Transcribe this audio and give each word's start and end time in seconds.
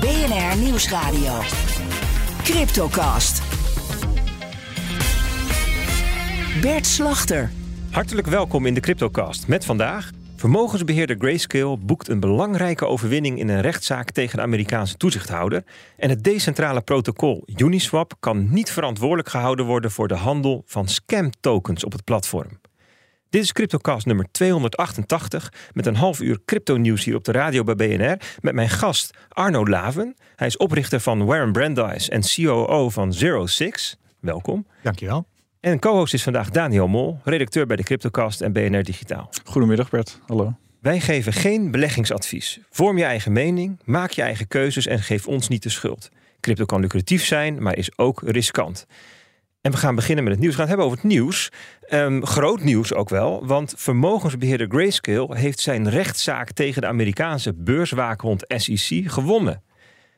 BNR 0.00 0.56
Nieuwsradio. 0.62 1.40
Cryptocast. 2.42 3.42
Bert 6.62 6.86
Slachter. 6.86 7.50
Hartelijk 7.90 8.26
welkom 8.26 8.66
in 8.66 8.74
de 8.74 8.80
Cryptocast 8.80 9.48
met 9.48 9.64
vandaag. 9.64 10.10
Vermogensbeheerder 10.36 11.16
Grayscale 11.18 11.76
boekt 11.76 12.08
een 12.08 12.20
belangrijke 12.20 12.86
overwinning 12.86 13.38
in 13.38 13.48
een 13.48 13.60
rechtszaak 13.60 14.10
tegen 14.10 14.36
de 14.36 14.42
Amerikaanse 14.42 14.96
toezichthouder. 14.96 15.64
En 15.96 16.08
het 16.08 16.24
decentrale 16.24 16.80
protocol 16.80 17.42
Uniswap 17.56 18.14
kan 18.20 18.46
niet 18.50 18.70
verantwoordelijk 18.70 19.28
gehouden 19.28 19.64
worden 19.64 19.90
voor 19.90 20.08
de 20.08 20.14
handel 20.14 20.62
van 20.66 20.88
scam 20.88 21.30
tokens 21.40 21.84
op 21.84 21.92
het 21.92 22.04
platform. 22.04 22.60
Dit 23.30 23.42
is 23.42 23.52
CryptoCast 23.52 24.06
nummer 24.06 24.26
288 24.30 25.52
met 25.72 25.86
een 25.86 25.94
half 25.94 26.20
uur 26.20 26.38
crypto-nieuws 26.44 27.04
hier 27.04 27.16
op 27.16 27.24
de 27.24 27.32
radio 27.32 27.62
bij 27.62 27.74
BNR 27.74 28.16
met 28.40 28.54
mijn 28.54 28.68
gast 28.68 29.10
Arno 29.28 29.66
Laven. 29.66 30.16
Hij 30.36 30.46
is 30.46 30.56
oprichter 30.56 31.00
van 31.00 31.24
Warren 31.24 31.52
Brandeis 31.52 32.08
en 32.08 32.22
COO 32.34 32.88
van 32.88 33.12
Zero 33.12 33.46
Six. 33.46 33.96
Welkom. 34.20 34.66
Dankjewel. 34.82 35.26
En 35.60 35.78
co-host 35.78 36.14
is 36.14 36.22
vandaag 36.22 36.50
Daniel 36.50 36.88
Mol, 36.88 37.20
redacteur 37.24 37.66
bij 37.66 37.76
de 37.76 37.82
CryptoCast 37.82 38.40
en 38.40 38.52
BNR 38.52 38.82
Digitaal. 38.82 39.30
Goedemiddag 39.44 39.90
Bert, 39.90 40.20
hallo. 40.26 40.54
Wij 40.80 41.00
geven 41.00 41.32
geen 41.32 41.70
beleggingsadvies. 41.70 42.60
Vorm 42.70 42.98
je 42.98 43.04
eigen 43.04 43.32
mening, 43.32 43.80
maak 43.84 44.10
je 44.10 44.22
eigen 44.22 44.48
keuzes 44.48 44.86
en 44.86 44.98
geef 44.98 45.26
ons 45.26 45.48
niet 45.48 45.62
de 45.62 45.70
schuld. 45.70 46.10
Crypto 46.40 46.64
kan 46.64 46.80
lucratief 46.80 47.24
zijn, 47.24 47.62
maar 47.62 47.76
is 47.76 47.98
ook 47.98 48.22
riskant. 48.24 48.86
En 49.60 49.70
we 49.70 49.76
gaan 49.76 49.94
beginnen 49.94 50.24
met 50.24 50.32
het 50.32 50.42
nieuws. 50.42 50.56
We 50.56 50.60
gaan 50.60 50.70
het 50.70 50.78
hebben 50.78 50.86
over 50.86 51.08
het 51.08 51.12
nieuws. 51.16 51.50
Ehm, 51.80 52.22
groot 52.22 52.62
nieuws 52.62 52.94
ook 52.94 53.08
wel, 53.08 53.46
want 53.46 53.74
vermogensbeheerder 53.76 54.66
Grayscale 54.70 55.36
heeft 55.36 55.60
zijn 55.60 55.88
rechtszaak 55.88 56.52
tegen 56.52 56.82
de 56.82 56.88
Amerikaanse 56.88 57.54
beurswaakhond 57.54 58.44
SEC 58.48 59.10
gewonnen. 59.10 59.62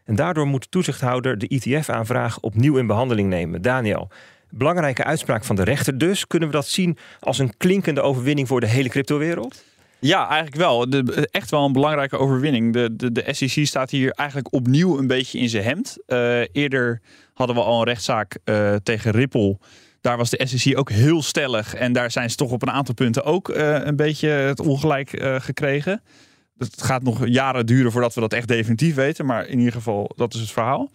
En 0.05 0.15
daardoor 0.15 0.47
moet 0.47 0.63
de 0.63 0.69
toezichthouder 0.69 1.39
de 1.39 1.49
ETF-aanvraag 1.49 2.41
opnieuw 2.41 2.77
in 2.77 2.87
behandeling 2.87 3.29
nemen. 3.29 3.63
Daniel, 3.63 4.09
belangrijke 4.51 5.05
uitspraak 5.05 5.45
van 5.45 5.57
de 5.57 5.65
rechter 5.65 5.99
dus. 5.99 6.27
Kunnen 6.27 6.49
we 6.49 6.55
dat 6.55 6.67
zien 6.67 6.99
als 7.21 7.39
een 7.39 7.57
klinkende 7.57 8.01
overwinning 8.01 8.49
voor 8.49 8.61
de 8.61 8.67
hele 8.67 8.89
cryptowereld? 8.89 9.65
Ja, 9.99 10.29
eigenlijk 10.29 10.57
wel. 10.57 10.87
Echt 11.31 11.51
wel 11.51 11.65
een 11.65 11.73
belangrijke 11.73 12.19
overwinning. 12.19 12.73
De, 12.73 12.97
de, 12.97 13.13
de 13.13 13.25
SEC 13.31 13.67
staat 13.67 13.91
hier 13.91 14.11
eigenlijk 14.11 14.53
opnieuw 14.55 14.99
een 14.99 15.07
beetje 15.07 15.39
in 15.39 15.49
zijn 15.49 15.65
hemd. 15.65 15.99
Uh, 16.07 16.41
eerder 16.53 17.01
hadden 17.47 17.65
we 17.65 17.71
al 17.71 17.79
een 17.79 17.87
rechtszaak 17.87 18.39
uh, 18.45 18.75
tegen 18.75 19.11
Ripple. 19.11 19.59
Daar 20.01 20.17
was 20.17 20.31
de 20.31 20.47
SEC 20.47 20.79
ook 20.79 20.91
heel 20.91 21.23
stellig. 21.23 21.75
En 21.75 21.93
daar 21.93 22.11
zijn 22.11 22.31
ze 22.31 22.37
toch 22.37 22.51
op 22.51 22.63
een 22.63 22.71
aantal 22.71 22.95
punten 22.95 23.25
ook 23.25 23.49
uh, 23.49 23.85
een 23.85 23.97
beetje 23.97 24.29
het 24.29 24.61
ongelijk 24.61 25.23
gekregen. 25.39 26.03
Het 26.59 26.83
gaat 26.83 27.03
nog 27.03 27.27
jaren 27.27 27.67
duren 27.67 27.93
voordat 27.93 28.15
we 28.15 28.21
dat 28.21 28.33
echt 28.33 28.49
definitief 28.49 28.95
weten. 28.95 29.27
Maar 29.27 29.47
in 29.47 29.59
ieder 29.59 29.73
geval, 29.73 30.13
dat 30.17 30.35
is 30.35 30.41
het 30.41 30.51
verhaal. 30.51 30.91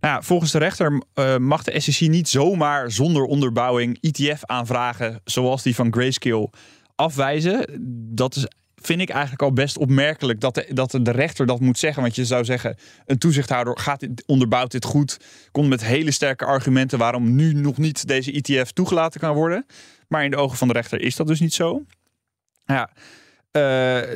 Nou 0.00 0.24
volgens 0.24 0.50
de 0.50 0.58
rechter 0.58 1.02
mag 1.40 1.62
de 1.62 1.80
SEC 1.80 2.08
niet 2.08 2.28
zomaar 2.28 2.90
zonder 2.90 3.22
onderbouwing 3.22 3.98
ETF 4.00 4.44
aanvragen. 4.44 5.20
Zoals 5.24 5.62
die 5.62 5.74
van 5.74 5.92
Grayscale 5.92 6.50
afwijzen. 6.96 7.66
Dat 8.14 8.36
is, 8.36 8.46
vind 8.80 9.00
ik 9.00 9.08
eigenlijk 9.08 9.42
al 9.42 9.52
best 9.52 9.78
opmerkelijk 9.78 10.40
dat 10.40 10.54
de, 10.54 10.66
dat 10.72 10.90
de 10.90 11.10
rechter 11.10 11.46
dat 11.46 11.60
moet 11.60 11.78
zeggen. 11.78 12.02
Want 12.02 12.14
je 12.14 12.24
zou 12.24 12.44
zeggen, 12.44 12.76
een 13.06 13.18
toezichthouder 13.18 13.78
gaat 13.78 14.00
dit, 14.00 14.22
onderbouwt 14.26 14.70
dit 14.70 14.84
goed. 14.84 15.16
Komt 15.50 15.68
met 15.68 15.84
hele 15.84 16.10
sterke 16.10 16.44
argumenten 16.44 16.98
waarom 16.98 17.34
nu 17.34 17.52
nog 17.52 17.78
niet 17.78 18.06
deze 18.06 18.32
ETF 18.32 18.70
toegelaten 18.70 19.20
kan 19.20 19.34
worden. 19.34 19.66
Maar 20.08 20.24
in 20.24 20.30
de 20.30 20.36
ogen 20.36 20.58
van 20.58 20.68
de 20.68 20.74
rechter 20.74 21.00
is 21.00 21.16
dat 21.16 21.26
dus 21.26 21.40
niet 21.40 21.54
zo. 21.54 21.84
Ja, 22.64 22.90
uh, 23.52 23.62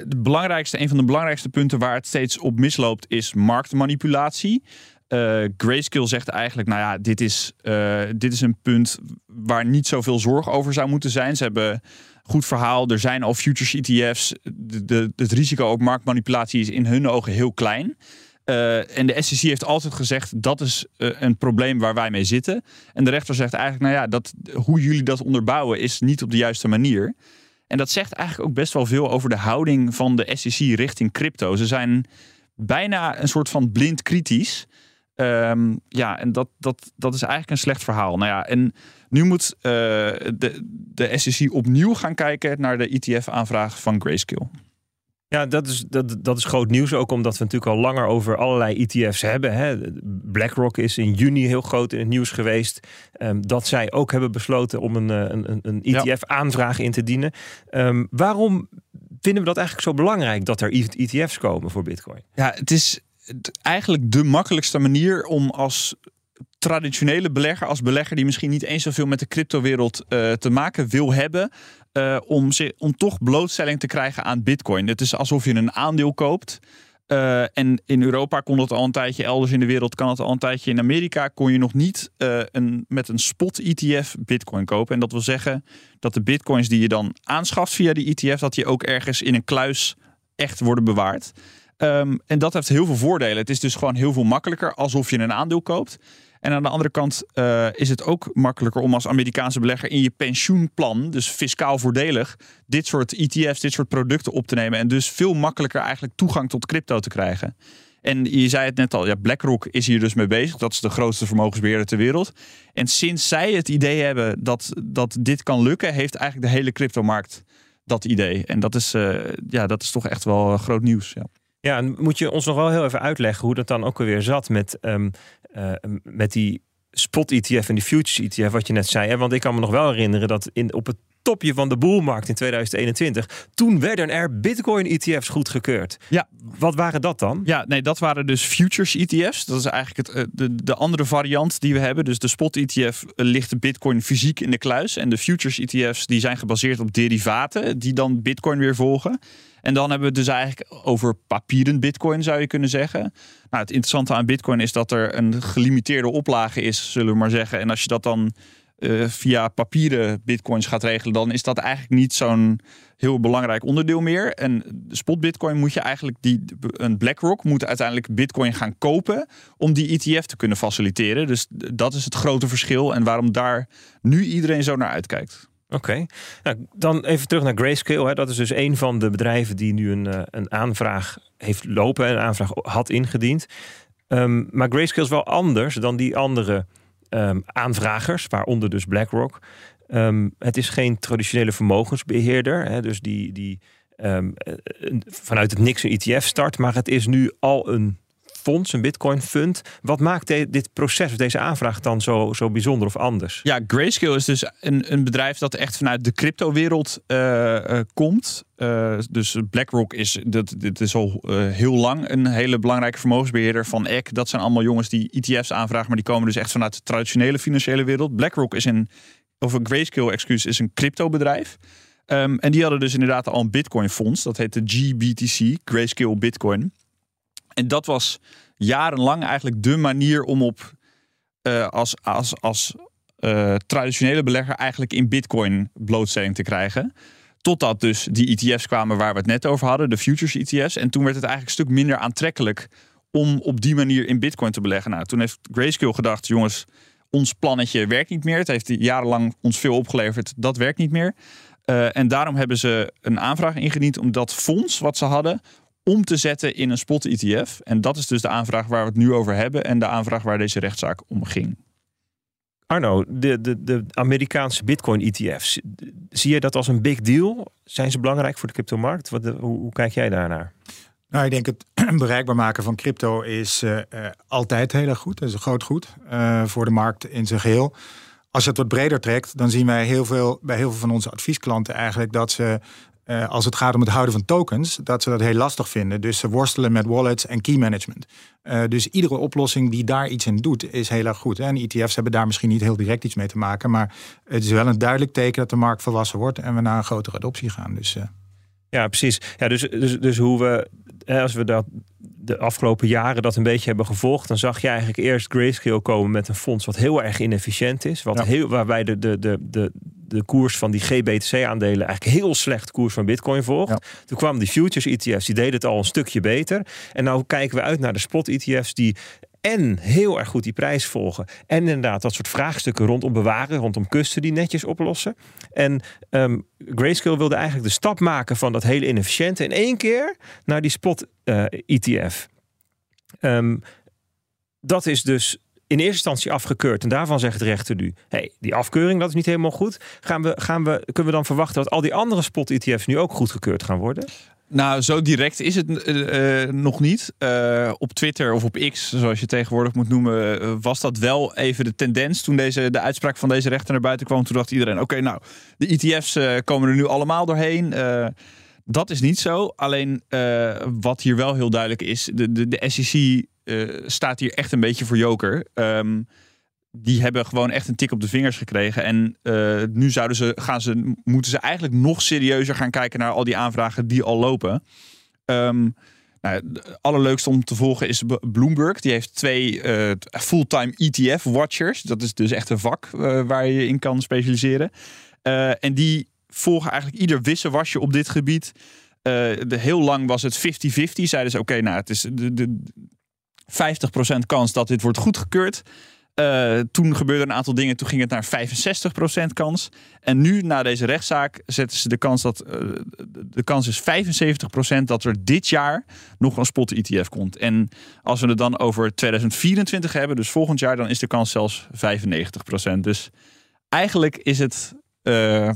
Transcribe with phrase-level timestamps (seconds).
[0.06, 4.62] de belangrijkste, een van de belangrijkste punten waar het steeds op misloopt is marktmanipulatie.
[5.08, 9.86] Uh, Grayscale zegt eigenlijk, nou ja, dit is, uh, dit is een punt waar niet
[9.86, 11.36] zoveel zorg over zou moeten zijn.
[11.36, 11.80] Ze hebben
[12.26, 12.88] goed verhaal.
[12.88, 14.32] Er zijn al futures ETF's.
[14.84, 17.96] De, het risico op marktmanipulatie is in hun ogen heel klein.
[18.44, 22.24] Uh, en de SEC heeft altijd gezegd dat is uh, een probleem waar wij mee
[22.24, 22.62] zitten.
[22.92, 26.30] En de rechter zegt eigenlijk, nou ja, dat, hoe jullie dat onderbouwen is niet op
[26.30, 27.14] de juiste manier.
[27.66, 31.12] En dat zegt eigenlijk ook best wel veel over de houding van de SEC richting
[31.12, 31.56] crypto.
[31.56, 32.04] Ze zijn
[32.54, 34.66] bijna een soort van blind kritisch.
[35.16, 38.16] Um, ja, en dat, dat, dat is eigenlijk een slecht verhaal.
[38.16, 38.72] Nou ja, en
[39.08, 40.60] nu moet uh, de,
[40.94, 44.48] de SEC opnieuw gaan kijken naar de ETF-aanvraag van Grayscale.
[45.28, 46.92] Ja, dat is, dat, dat is groot nieuws.
[46.92, 49.54] Ook omdat we natuurlijk al langer over allerlei ETF's hebben.
[49.54, 49.76] Hè.
[50.04, 52.86] BlackRock is in juni heel groot in het nieuws geweest.
[53.18, 57.32] Um, dat zij ook hebben besloten om een, een, een ETF-aanvraag in te dienen.
[57.70, 58.68] Um, waarom
[59.20, 62.22] vinden we dat eigenlijk zo belangrijk dat er ETF's komen voor Bitcoin?
[62.34, 63.00] Ja, het is
[63.62, 65.94] eigenlijk de makkelijkste manier om als
[66.58, 70.88] traditionele belegger, als belegger die misschien niet eens zoveel met de cryptowereld uh, te maken
[70.88, 71.50] wil hebben,
[71.92, 72.48] uh, om,
[72.78, 74.88] om toch blootstelling te krijgen aan Bitcoin.
[74.88, 76.58] Het is alsof je een aandeel koopt.
[77.06, 80.20] Uh, en in Europa kon dat al een tijdje, elders in de wereld kan het
[80.20, 80.70] al een tijdje.
[80.70, 84.94] In Amerika kon je nog niet een, met een spot ETF Bitcoin kopen.
[84.94, 85.64] En dat wil zeggen
[85.98, 89.34] dat de Bitcoins die je dan aanschaft via die ETF, dat die ook ergens in
[89.34, 89.94] een kluis
[90.36, 91.32] echt worden bewaard.
[91.84, 93.36] Um, en dat heeft heel veel voordelen.
[93.36, 95.98] Het is dus gewoon heel veel makkelijker alsof je een aandeel koopt.
[96.40, 100.00] En aan de andere kant uh, is het ook makkelijker om als Amerikaanse belegger in
[100.00, 102.36] je pensioenplan, dus fiscaal voordelig,
[102.66, 104.78] dit soort ETF's, dit soort producten op te nemen.
[104.78, 107.56] En dus veel makkelijker eigenlijk toegang tot crypto te krijgen.
[108.00, 110.56] En je zei het net al, ja, BlackRock is hier dus mee bezig.
[110.56, 112.32] Dat is de grootste vermogensbeheerder ter wereld.
[112.72, 116.72] En sinds zij het idee hebben dat, dat dit kan lukken, heeft eigenlijk de hele
[116.72, 117.42] cryptomarkt
[117.84, 118.44] dat idee.
[118.46, 119.14] En dat is, uh,
[119.48, 121.12] ja, dat is toch echt wel groot nieuws.
[121.12, 121.26] Ja.
[121.64, 124.22] Ja, en moet je ons nog wel heel even uitleggen hoe dat dan ook alweer
[124.22, 125.10] zat met, um,
[125.56, 125.72] uh,
[126.02, 129.16] met die spot ETF en die futures ETF, wat je net zei.
[129.16, 132.28] Want ik kan me nog wel herinneren dat in, op het topje van de boelmarkt
[132.28, 133.48] in 2021.
[133.54, 135.96] Toen werden er Bitcoin-ETF's goedgekeurd.
[136.08, 136.28] Ja.
[136.58, 137.40] Wat waren dat dan?
[137.44, 139.44] Ja, nee, dat waren dus futures ETF's.
[139.44, 142.04] Dat is eigenlijk het, eh, de, de andere variant die we hebben.
[142.04, 144.96] Dus de spot ETF ligt de Bitcoin fysiek in de kluis.
[144.96, 149.18] En de futures ETF's die zijn gebaseerd op derivaten die dan Bitcoin weer volgen.
[149.64, 153.00] En dan hebben we het dus eigenlijk over papieren bitcoin, zou je kunnen zeggen.
[153.50, 157.30] Nou, het interessante aan bitcoin is dat er een gelimiteerde oplage is, zullen we maar
[157.30, 157.60] zeggen.
[157.60, 158.32] En als je dat dan
[158.78, 162.60] uh, via papieren bitcoins gaat regelen, dan is dat eigenlijk niet zo'n
[162.96, 164.32] heel belangrijk onderdeel meer.
[164.32, 169.72] En spot bitcoin moet je eigenlijk, die, een BlackRock moet uiteindelijk bitcoin gaan kopen om
[169.72, 171.26] die ETF te kunnen faciliteren.
[171.26, 173.68] Dus dat is het grote verschil en waarom daar
[174.02, 175.48] nu iedereen zo naar uitkijkt.
[175.68, 176.06] Oké,
[176.42, 178.08] nou, dan even terug naar Grayscale.
[178.08, 178.14] Hè.
[178.14, 182.06] Dat is dus een van de bedrijven die nu een, eh, een aanvraag heeft lopen
[182.06, 183.46] en een aanvraag had ingediend.
[184.08, 186.66] Um, maar Grayscale is wel anders dan die andere
[187.14, 189.38] um, aanvragers, waaronder dus BlackRock.
[189.88, 193.60] Um, het is geen traditionele vermogensbeheerder, hè, dus die, die
[195.06, 197.98] vanuit het niks een ETF start, maar het is nu al een
[198.44, 199.60] fonds, een Bitcoin fund.
[199.82, 203.40] Wat maakt dit proces of deze aanvraag dan zo, zo bijzonder of anders?
[203.42, 208.44] Ja, Grayscale is dus een, een bedrijf dat echt vanuit de cryptowereld uh, komt.
[208.56, 213.86] Uh, dus BlackRock is, dat, dit is al heel lang een hele belangrijke vermogensbeheerder van
[213.86, 214.14] ECK.
[214.14, 217.38] Dat zijn allemaal jongens die ETF's aanvragen, maar die komen dus echt vanuit de traditionele
[217.38, 218.16] financiële wereld.
[218.16, 218.88] BlackRock is een,
[219.38, 221.58] of een Grayscale, excuus, is een cryptobedrijf.
[222.06, 224.22] Um, en die hadden dus inderdaad al een Bitcoin fonds.
[224.22, 226.72] Dat heet de GBTC, Grayscale Bitcoin.
[227.54, 228.18] En dat was
[228.56, 230.72] jarenlang eigenlijk de manier om op
[231.42, 232.74] uh, als, als, als
[233.18, 236.92] uh, traditionele belegger eigenlijk in bitcoin blootstelling te krijgen.
[237.40, 240.76] Totdat dus die ETF's kwamen waar we het net over hadden, de futures ETF's.
[240.76, 242.68] En toen werd het eigenlijk een stuk minder aantrekkelijk
[243.10, 244.90] om op die manier in bitcoin te beleggen.
[244.90, 246.64] Nou, toen heeft Grayscale gedacht, jongens,
[247.10, 248.38] ons plannetje werkt niet meer.
[248.38, 251.14] Het heeft jarenlang ons veel opgeleverd, dat werkt niet meer.
[251.64, 255.40] Uh, en daarom hebben ze een aanvraag ingediend om dat fonds wat ze hadden,
[255.84, 257.60] om te zetten in een spot ETF.
[257.60, 260.22] En dat is dus de aanvraag waar we het nu over hebben en de aanvraag
[260.22, 261.56] waar deze rechtszaak om ging.
[262.66, 265.60] Arno, de, de, de Amerikaanse Bitcoin-ETF's,
[266.08, 267.52] zie je dat als een big deal?
[267.64, 269.10] Zijn ze belangrijk voor de cryptomarkt?
[269.10, 270.52] Wat, hoe, hoe kijk jij daarnaar?
[271.08, 271.64] Nou, ik denk het
[271.98, 275.18] bereikbaar maken van crypto is uh, uh, altijd heel erg goed.
[275.18, 277.74] Dat is een groot goed uh, voor de markt in zijn geheel.
[278.30, 280.90] Als je het wat breder trekt, dan zien wij heel veel, bij heel veel van
[280.90, 282.60] onze adviesklanten eigenlijk dat ze
[283.06, 286.00] uh, als het gaat om het houden van tokens, dat ze dat heel lastig vinden.
[286.00, 288.06] Dus ze worstelen met wallets en key management.
[288.44, 291.38] Uh, dus iedere oplossing die daar iets in doet, is heel erg goed.
[291.38, 294.50] En ETF's hebben daar misschien niet heel direct iets mee te maken, maar het is
[294.50, 297.50] wel een duidelijk teken dat de markt volwassen wordt en we naar een grotere adoptie
[297.50, 297.74] gaan.
[297.74, 298.02] Dus, uh...
[298.74, 299.20] Ja, precies.
[299.36, 300.68] Ja, dus, dus, dus hoe we,
[301.12, 301.64] als we dat
[302.00, 306.10] de afgelopen jaren dat een beetje hebben gevolgd, dan zag je eigenlijk eerst Grayscale komen
[306.10, 308.02] met een fonds wat heel erg inefficiënt is.
[308.02, 309.72] Wat heel, waarbij de, de, de, de,
[310.08, 313.86] de koers van die GBTC-aandelen eigenlijk heel slecht koers van Bitcoin volgt.
[314.04, 316.66] Toen kwamen die futures ETF's, die deden het al een stukje beter.
[316.92, 318.96] En nou kijken we uit naar de spot ETF's die
[319.50, 321.24] en heel erg goed die prijs volgen.
[321.46, 325.16] En inderdaad dat soort vraagstukken rondom bewaren, rondom kusten die netjes oplossen.
[325.52, 330.16] En um, Grayscale wilde eigenlijk de stap maken van dat hele inefficiënte in één keer
[330.44, 331.06] naar die spot
[331.66, 332.28] ETF.
[333.20, 333.62] Um,
[334.60, 336.82] dat is dus in eerste instantie afgekeurd.
[336.82, 339.80] En daarvan zegt de rechter nu: hey, die afkeuring dat is niet helemaal goed.
[340.00, 343.12] Gaan we, gaan we, kunnen we dan verwachten dat al die andere spot-ETF's nu ook
[343.12, 344.04] goedgekeurd gaan worden?
[344.54, 347.12] Nou, zo direct is het uh, nog niet.
[347.18, 351.64] Uh, op Twitter of op X, zoals je tegenwoordig moet noemen, was dat wel even
[351.64, 354.24] de tendens toen deze, de uitspraak van deze rechter naar buiten kwam.
[354.24, 355.20] Toen dacht iedereen: oké, nou,
[355.56, 357.74] de ETF's komen er nu allemaal doorheen.
[358.64, 359.52] dat is niet zo.
[359.56, 360.02] Alleen
[360.80, 363.24] wat hier wel heel duidelijk is: de, de, de SEC
[363.86, 365.46] staat hier echt een beetje voor joker.
[365.54, 366.06] Um,
[366.76, 368.84] die hebben gewoon echt een tik op de vingers gekregen.
[368.84, 373.10] En uh, nu zouden ze, gaan ze, moeten ze eigenlijk nog serieuzer gaan kijken naar
[373.10, 374.62] al die aanvragen die al lopen.
[375.24, 375.74] Um,
[376.20, 378.02] nou, het allerleukste om te volgen is
[378.32, 378.80] Bloomberg.
[378.80, 381.82] Die heeft twee uh, fulltime ETF-watchers.
[381.82, 384.70] Dat is dus echt een vak uh, waar je in kan specialiseren.
[385.60, 388.52] en die volgen eigenlijk ieder wisselwasje op dit gebied.
[389.02, 390.42] de, heel lang was het 50-50.
[391.02, 392.58] Zeiden ze, oké, nou, het is de, de
[394.14, 395.62] 50% kans dat dit wordt goedgekeurd.
[396.20, 397.76] Uh, toen gebeurde een aantal dingen.
[397.76, 398.48] Toen ging het naar
[399.22, 399.68] 65% kans.
[400.00, 402.44] En nu, na deze rechtszaak, zetten ze de kans dat.
[402.46, 402.52] Uh,
[403.26, 403.80] de kans is
[404.80, 405.84] 75% dat er dit jaar
[406.18, 407.36] nog een spot ETF komt.
[407.36, 407.68] En
[408.02, 411.66] als we het dan over 2024 hebben, dus volgend jaar, dan is de kans zelfs
[412.76, 412.80] 95%.
[412.80, 413.10] Dus
[413.68, 414.74] eigenlijk is het.
[415.02, 415.50] Uh,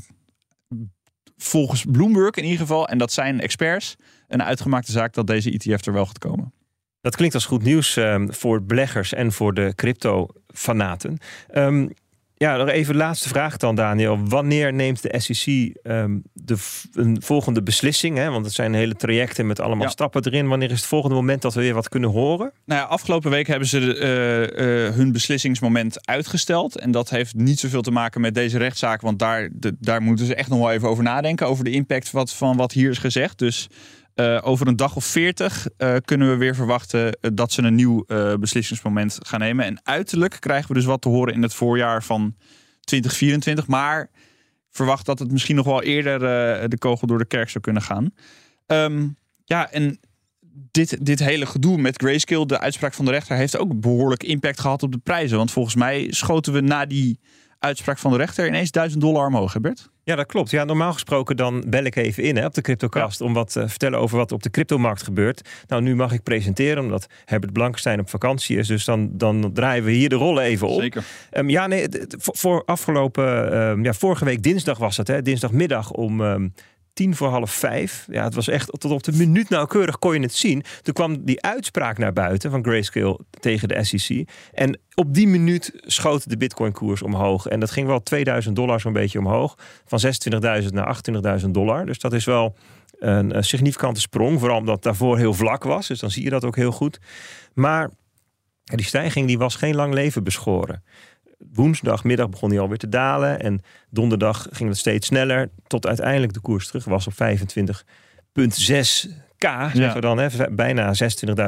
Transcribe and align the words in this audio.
volgens 1.36 1.84
Bloomberg 1.90 2.34
in 2.34 2.44
ieder 2.44 2.58
geval, 2.58 2.88
en 2.88 2.98
dat 2.98 3.12
zijn 3.12 3.40
experts, 3.40 3.96
een 4.28 4.42
uitgemaakte 4.42 4.92
zaak 4.92 5.14
dat 5.14 5.26
deze 5.26 5.50
ETF 5.50 5.86
er 5.86 5.92
wel 5.92 6.06
gaat 6.06 6.18
komen. 6.18 6.52
Dat 7.00 7.16
klinkt 7.16 7.34
als 7.34 7.44
goed 7.44 7.62
nieuws 7.62 7.96
um, 7.96 8.34
voor 8.34 8.62
beleggers 8.62 9.12
en 9.12 9.32
voor 9.32 9.54
de 9.54 9.72
crypto-fanaten. 9.74 11.18
Um, 11.54 11.92
ja, 12.38 12.56
nog 12.56 12.68
even 12.68 12.92
de 12.92 12.98
laatste 12.98 13.28
vraag 13.28 13.56
dan, 13.56 13.74
Daniel. 13.74 14.18
Wanneer 14.24 14.72
neemt 14.72 15.02
de 15.02 15.20
SEC 15.20 15.76
ehm, 15.82 16.18
de 16.32 16.56
een 16.92 17.22
volgende 17.22 17.62
beslissing? 17.62 18.16
Hè? 18.16 18.30
Want 18.30 18.44
het 18.44 18.54
zijn 18.54 18.74
hele 18.74 18.94
trajecten 18.94 19.46
met 19.46 19.60
allemaal 19.60 19.90
stappen 19.90 20.24
erin. 20.24 20.48
Wanneer 20.48 20.70
is 20.70 20.76
het 20.76 20.86
volgende 20.86 21.14
moment 21.14 21.42
dat 21.42 21.54
we 21.54 21.60
weer 21.60 21.74
wat 21.74 21.88
kunnen 21.88 22.10
horen? 22.10 22.52
Nou 22.64 22.80
ja, 22.80 22.86
afgelopen 22.86 23.30
week 23.30 23.46
hebben 23.46 23.68
ze 23.68 23.80
uh, 23.80 24.96
hun 24.96 25.12
beslissingsmoment 25.12 26.06
uitgesteld. 26.06 26.78
En 26.78 26.90
dat 26.90 27.10
heeft 27.10 27.34
niet 27.34 27.58
zoveel 27.58 27.82
te 27.82 27.90
maken 27.90 28.20
met 28.20 28.34
deze 28.34 28.58
rechtszaak. 28.58 29.00
Want 29.00 29.18
daar, 29.18 29.48
de, 29.52 29.76
daar 29.80 30.02
moeten 30.02 30.26
ze 30.26 30.34
echt 30.34 30.48
nog 30.48 30.58
wel 30.58 30.70
even 30.70 30.88
over 30.88 31.04
nadenken. 31.04 31.46
Over 31.46 31.64
de 31.64 31.70
impact 31.70 32.10
wat, 32.10 32.32
van 32.32 32.56
wat 32.56 32.72
hier 32.72 32.90
is 32.90 32.98
gezegd. 32.98 33.38
Dus 33.38 33.68
uh, 34.20 34.38
over 34.42 34.66
een 34.66 34.76
dag 34.76 34.96
of 34.96 35.04
veertig 35.04 35.68
uh, 35.78 35.96
kunnen 36.04 36.30
we 36.30 36.36
weer 36.36 36.54
verwachten 36.54 37.06
uh, 37.06 37.30
dat 37.34 37.52
ze 37.52 37.62
een 37.62 37.74
nieuw 37.74 38.04
beslissingsmoment 38.40 39.18
gaan 39.20 39.40
nemen. 39.40 39.64
En 39.64 39.80
uiterlijk 39.82 40.36
krijgen 40.40 40.68
we 40.68 40.74
dus 40.74 40.84
wat 40.84 41.02
te 41.02 41.08
horen 41.08 41.34
in 41.34 41.42
het 41.42 41.54
voorjaar 41.54 42.02
van 42.02 42.34
2024. 42.80 43.66
Maar 43.66 44.10
verwacht 44.70 45.06
dat 45.06 45.18
het 45.18 45.32
misschien 45.32 45.56
nog 45.56 45.66
wel 45.66 45.82
eerder 45.82 46.18
de 46.68 46.78
kogel 46.78 47.06
door 47.06 47.18
de 47.18 47.24
kerk 47.24 47.50
zou 47.50 47.64
kunnen 47.64 47.82
gaan. 47.82 48.14
Um, 48.66 49.16
ja, 49.44 49.70
en 49.70 49.98
dit, 50.70 51.06
dit 51.06 51.18
hele 51.18 51.46
gedoe 51.46 51.78
met 51.78 52.02
Grayscale, 52.02 52.46
de 52.46 52.60
uitspraak 52.60 52.94
van 52.94 53.04
de 53.04 53.10
rechter, 53.10 53.36
heeft 53.36 53.58
ook 53.58 53.80
behoorlijk 53.80 54.22
impact 54.22 54.60
gehad 54.60 54.82
op 54.82 54.92
de 54.92 54.98
prijzen. 54.98 55.36
Want 55.36 55.50
volgens 55.50 55.74
mij 55.74 56.06
schoten 56.10 56.52
we 56.52 56.60
na 56.60 56.86
die 56.86 57.20
uitspraak 57.58 57.98
van 57.98 58.10
de 58.10 58.16
rechter 58.16 58.46
ineens 58.46 58.70
1000 58.70 59.00
dollar 59.00 59.26
omhoog, 59.26 59.60
Bert? 59.60 59.90
Ja, 60.04 60.14
dat 60.14 60.26
klopt. 60.26 60.50
Ja, 60.50 60.64
normaal 60.64 60.92
gesproken 60.92 61.36
dan 61.36 61.64
bel 61.66 61.84
ik 61.84 61.96
even 61.96 62.22
in 62.22 62.36
hè, 62.36 62.46
op 62.46 62.54
de 62.54 62.60
CryptoCast 62.60 63.20
om 63.20 63.32
wat 63.34 63.52
te 63.52 63.60
uh, 63.60 63.68
vertellen 63.68 63.98
over 63.98 64.16
wat 64.16 64.32
op 64.32 64.42
de 64.42 64.50
cryptomarkt 64.50 65.02
gebeurt. 65.02 65.48
Nou, 65.66 65.82
nu 65.82 65.94
mag 65.94 66.12
ik 66.12 66.22
presenteren 66.22 66.82
omdat 66.82 67.06
Herbert 67.24 67.52
Blankenstein 67.52 68.00
op 68.00 68.08
vakantie 68.08 68.58
is. 68.58 68.66
Dus 68.66 68.84
dan, 68.84 69.10
dan 69.12 69.50
draaien 69.52 69.84
we 69.84 69.90
hier 69.90 70.08
de 70.08 70.14
rollen 70.14 70.42
even 70.42 70.68
op. 70.68 70.80
Zeker. 70.80 71.04
Um, 71.32 71.50
ja, 71.50 71.66
nee, 71.66 71.86
voor, 72.18 72.62
afgelopen, 72.64 73.56
um, 73.60 73.84
ja, 73.84 73.92
vorige 73.92 74.24
week 74.24 74.42
dinsdag 74.42 74.78
was 74.78 74.96
het, 74.96 75.08
hè, 75.08 75.22
dinsdagmiddag 75.22 75.90
om 75.90 76.20
um, 76.20 76.52
tien 76.98 77.16
voor 77.16 77.28
half 77.28 77.50
vijf. 77.50 78.06
Ja, 78.10 78.24
het 78.24 78.34
was 78.34 78.48
echt 78.48 78.80
tot 78.80 78.90
op 78.90 79.02
de 79.02 79.12
minuut 79.12 79.48
nauwkeurig 79.48 79.98
kon 79.98 80.14
je 80.14 80.20
het 80.20 80.34
zien. 80.34 80.64
Toen 80.82 80.94
kwam 80.94 81.24
die 81.24 81.42
uitspraak 81.42 81.98
naar 81.98 82.12
buiten 82.12 82.50
van 82.50 82.64
Grayscale 82.64 83.20
tegen 83.40 83.68
de 83.68 83.84
SEC. 83.84 84.28
En 84.52 84.80
op 84.94 85.14
die 85.14 85.28
minuut 85.28 85.72
schoot 85.86 86.28
de 86.28 86.36
Bitcoin-koers 86.36 87.02
omhoog. 87.02 87.46
En 87.46 87.60
dat 87.60 87.70
ging 87.70 87.86
wel 87.86 88.02
2000 88.02 88.56
dollar 88.56 88.80
zo'n 88.80 88.92
beetje 88.92 89.18
omhoog. 89.18 89.54
Van 89.84 90.00
26.000 90.62 90.68
naar 90.68 91.00
28.000 91.40 91.50
dollar. 91.50 91.86
Dus 91.86 91.98
dat 91.98 92.12
is 92.12 92.24
wel 92.24 92.56
een 92.98 93.44
significante 93.44 94.00
sprong. 94.00 94.38
Vooral 94.38 94.58
omdat 94.58 94.74
het 94.74 94.84
daarvoor 94.84 95.18
heel 95.18 95.34
vlak 95.34 95.64
was. 95.64 95.88
Dus 95.88 96.00
dan 96.00 96.10
zie 96.10 96.24
je 96.24 96.30
dat 96.30 96.44
ook 96.44 96.56
heel 96.56 96.72
goed. 96.72 96.98
Maar 97.54 97.90
die 98.64 98.86
stijging 98.86 99.26
die 99.26 99.38
was 99.38 99.56
geen 99.56 99.74
lang 99.74 99.94
leven 99.94 100.24
beschoren 100.24 100.82
woensdagmiddag 101.38 102.28
begon 102.28 102.50
hij 102.50 102.60
alweer 102.60 102.78
te 102.78 102.88
dalen. 102.88 103.40
En 103.40 103.60
donderdag 103.90 104.46
ging 104.50 104.68
het 104.68 104.78
steeds 104.78 105.06
sneller. 105.06 105.50
Tot 105.66 105.86
uiteindelijk 105.86 106.32
de 106.32 106.40
koers 106.40 106.66
terug 106.66 106.84
was 106.84 107.06
op 107.06 107.12
25,6 107.12 109.08
K, 109.38 109.46
zeggen 109.72 109.94
we 109.94 110.00
dan, 110.00 110.18
hè, 110.18 110.28
bijna 110.50 110.94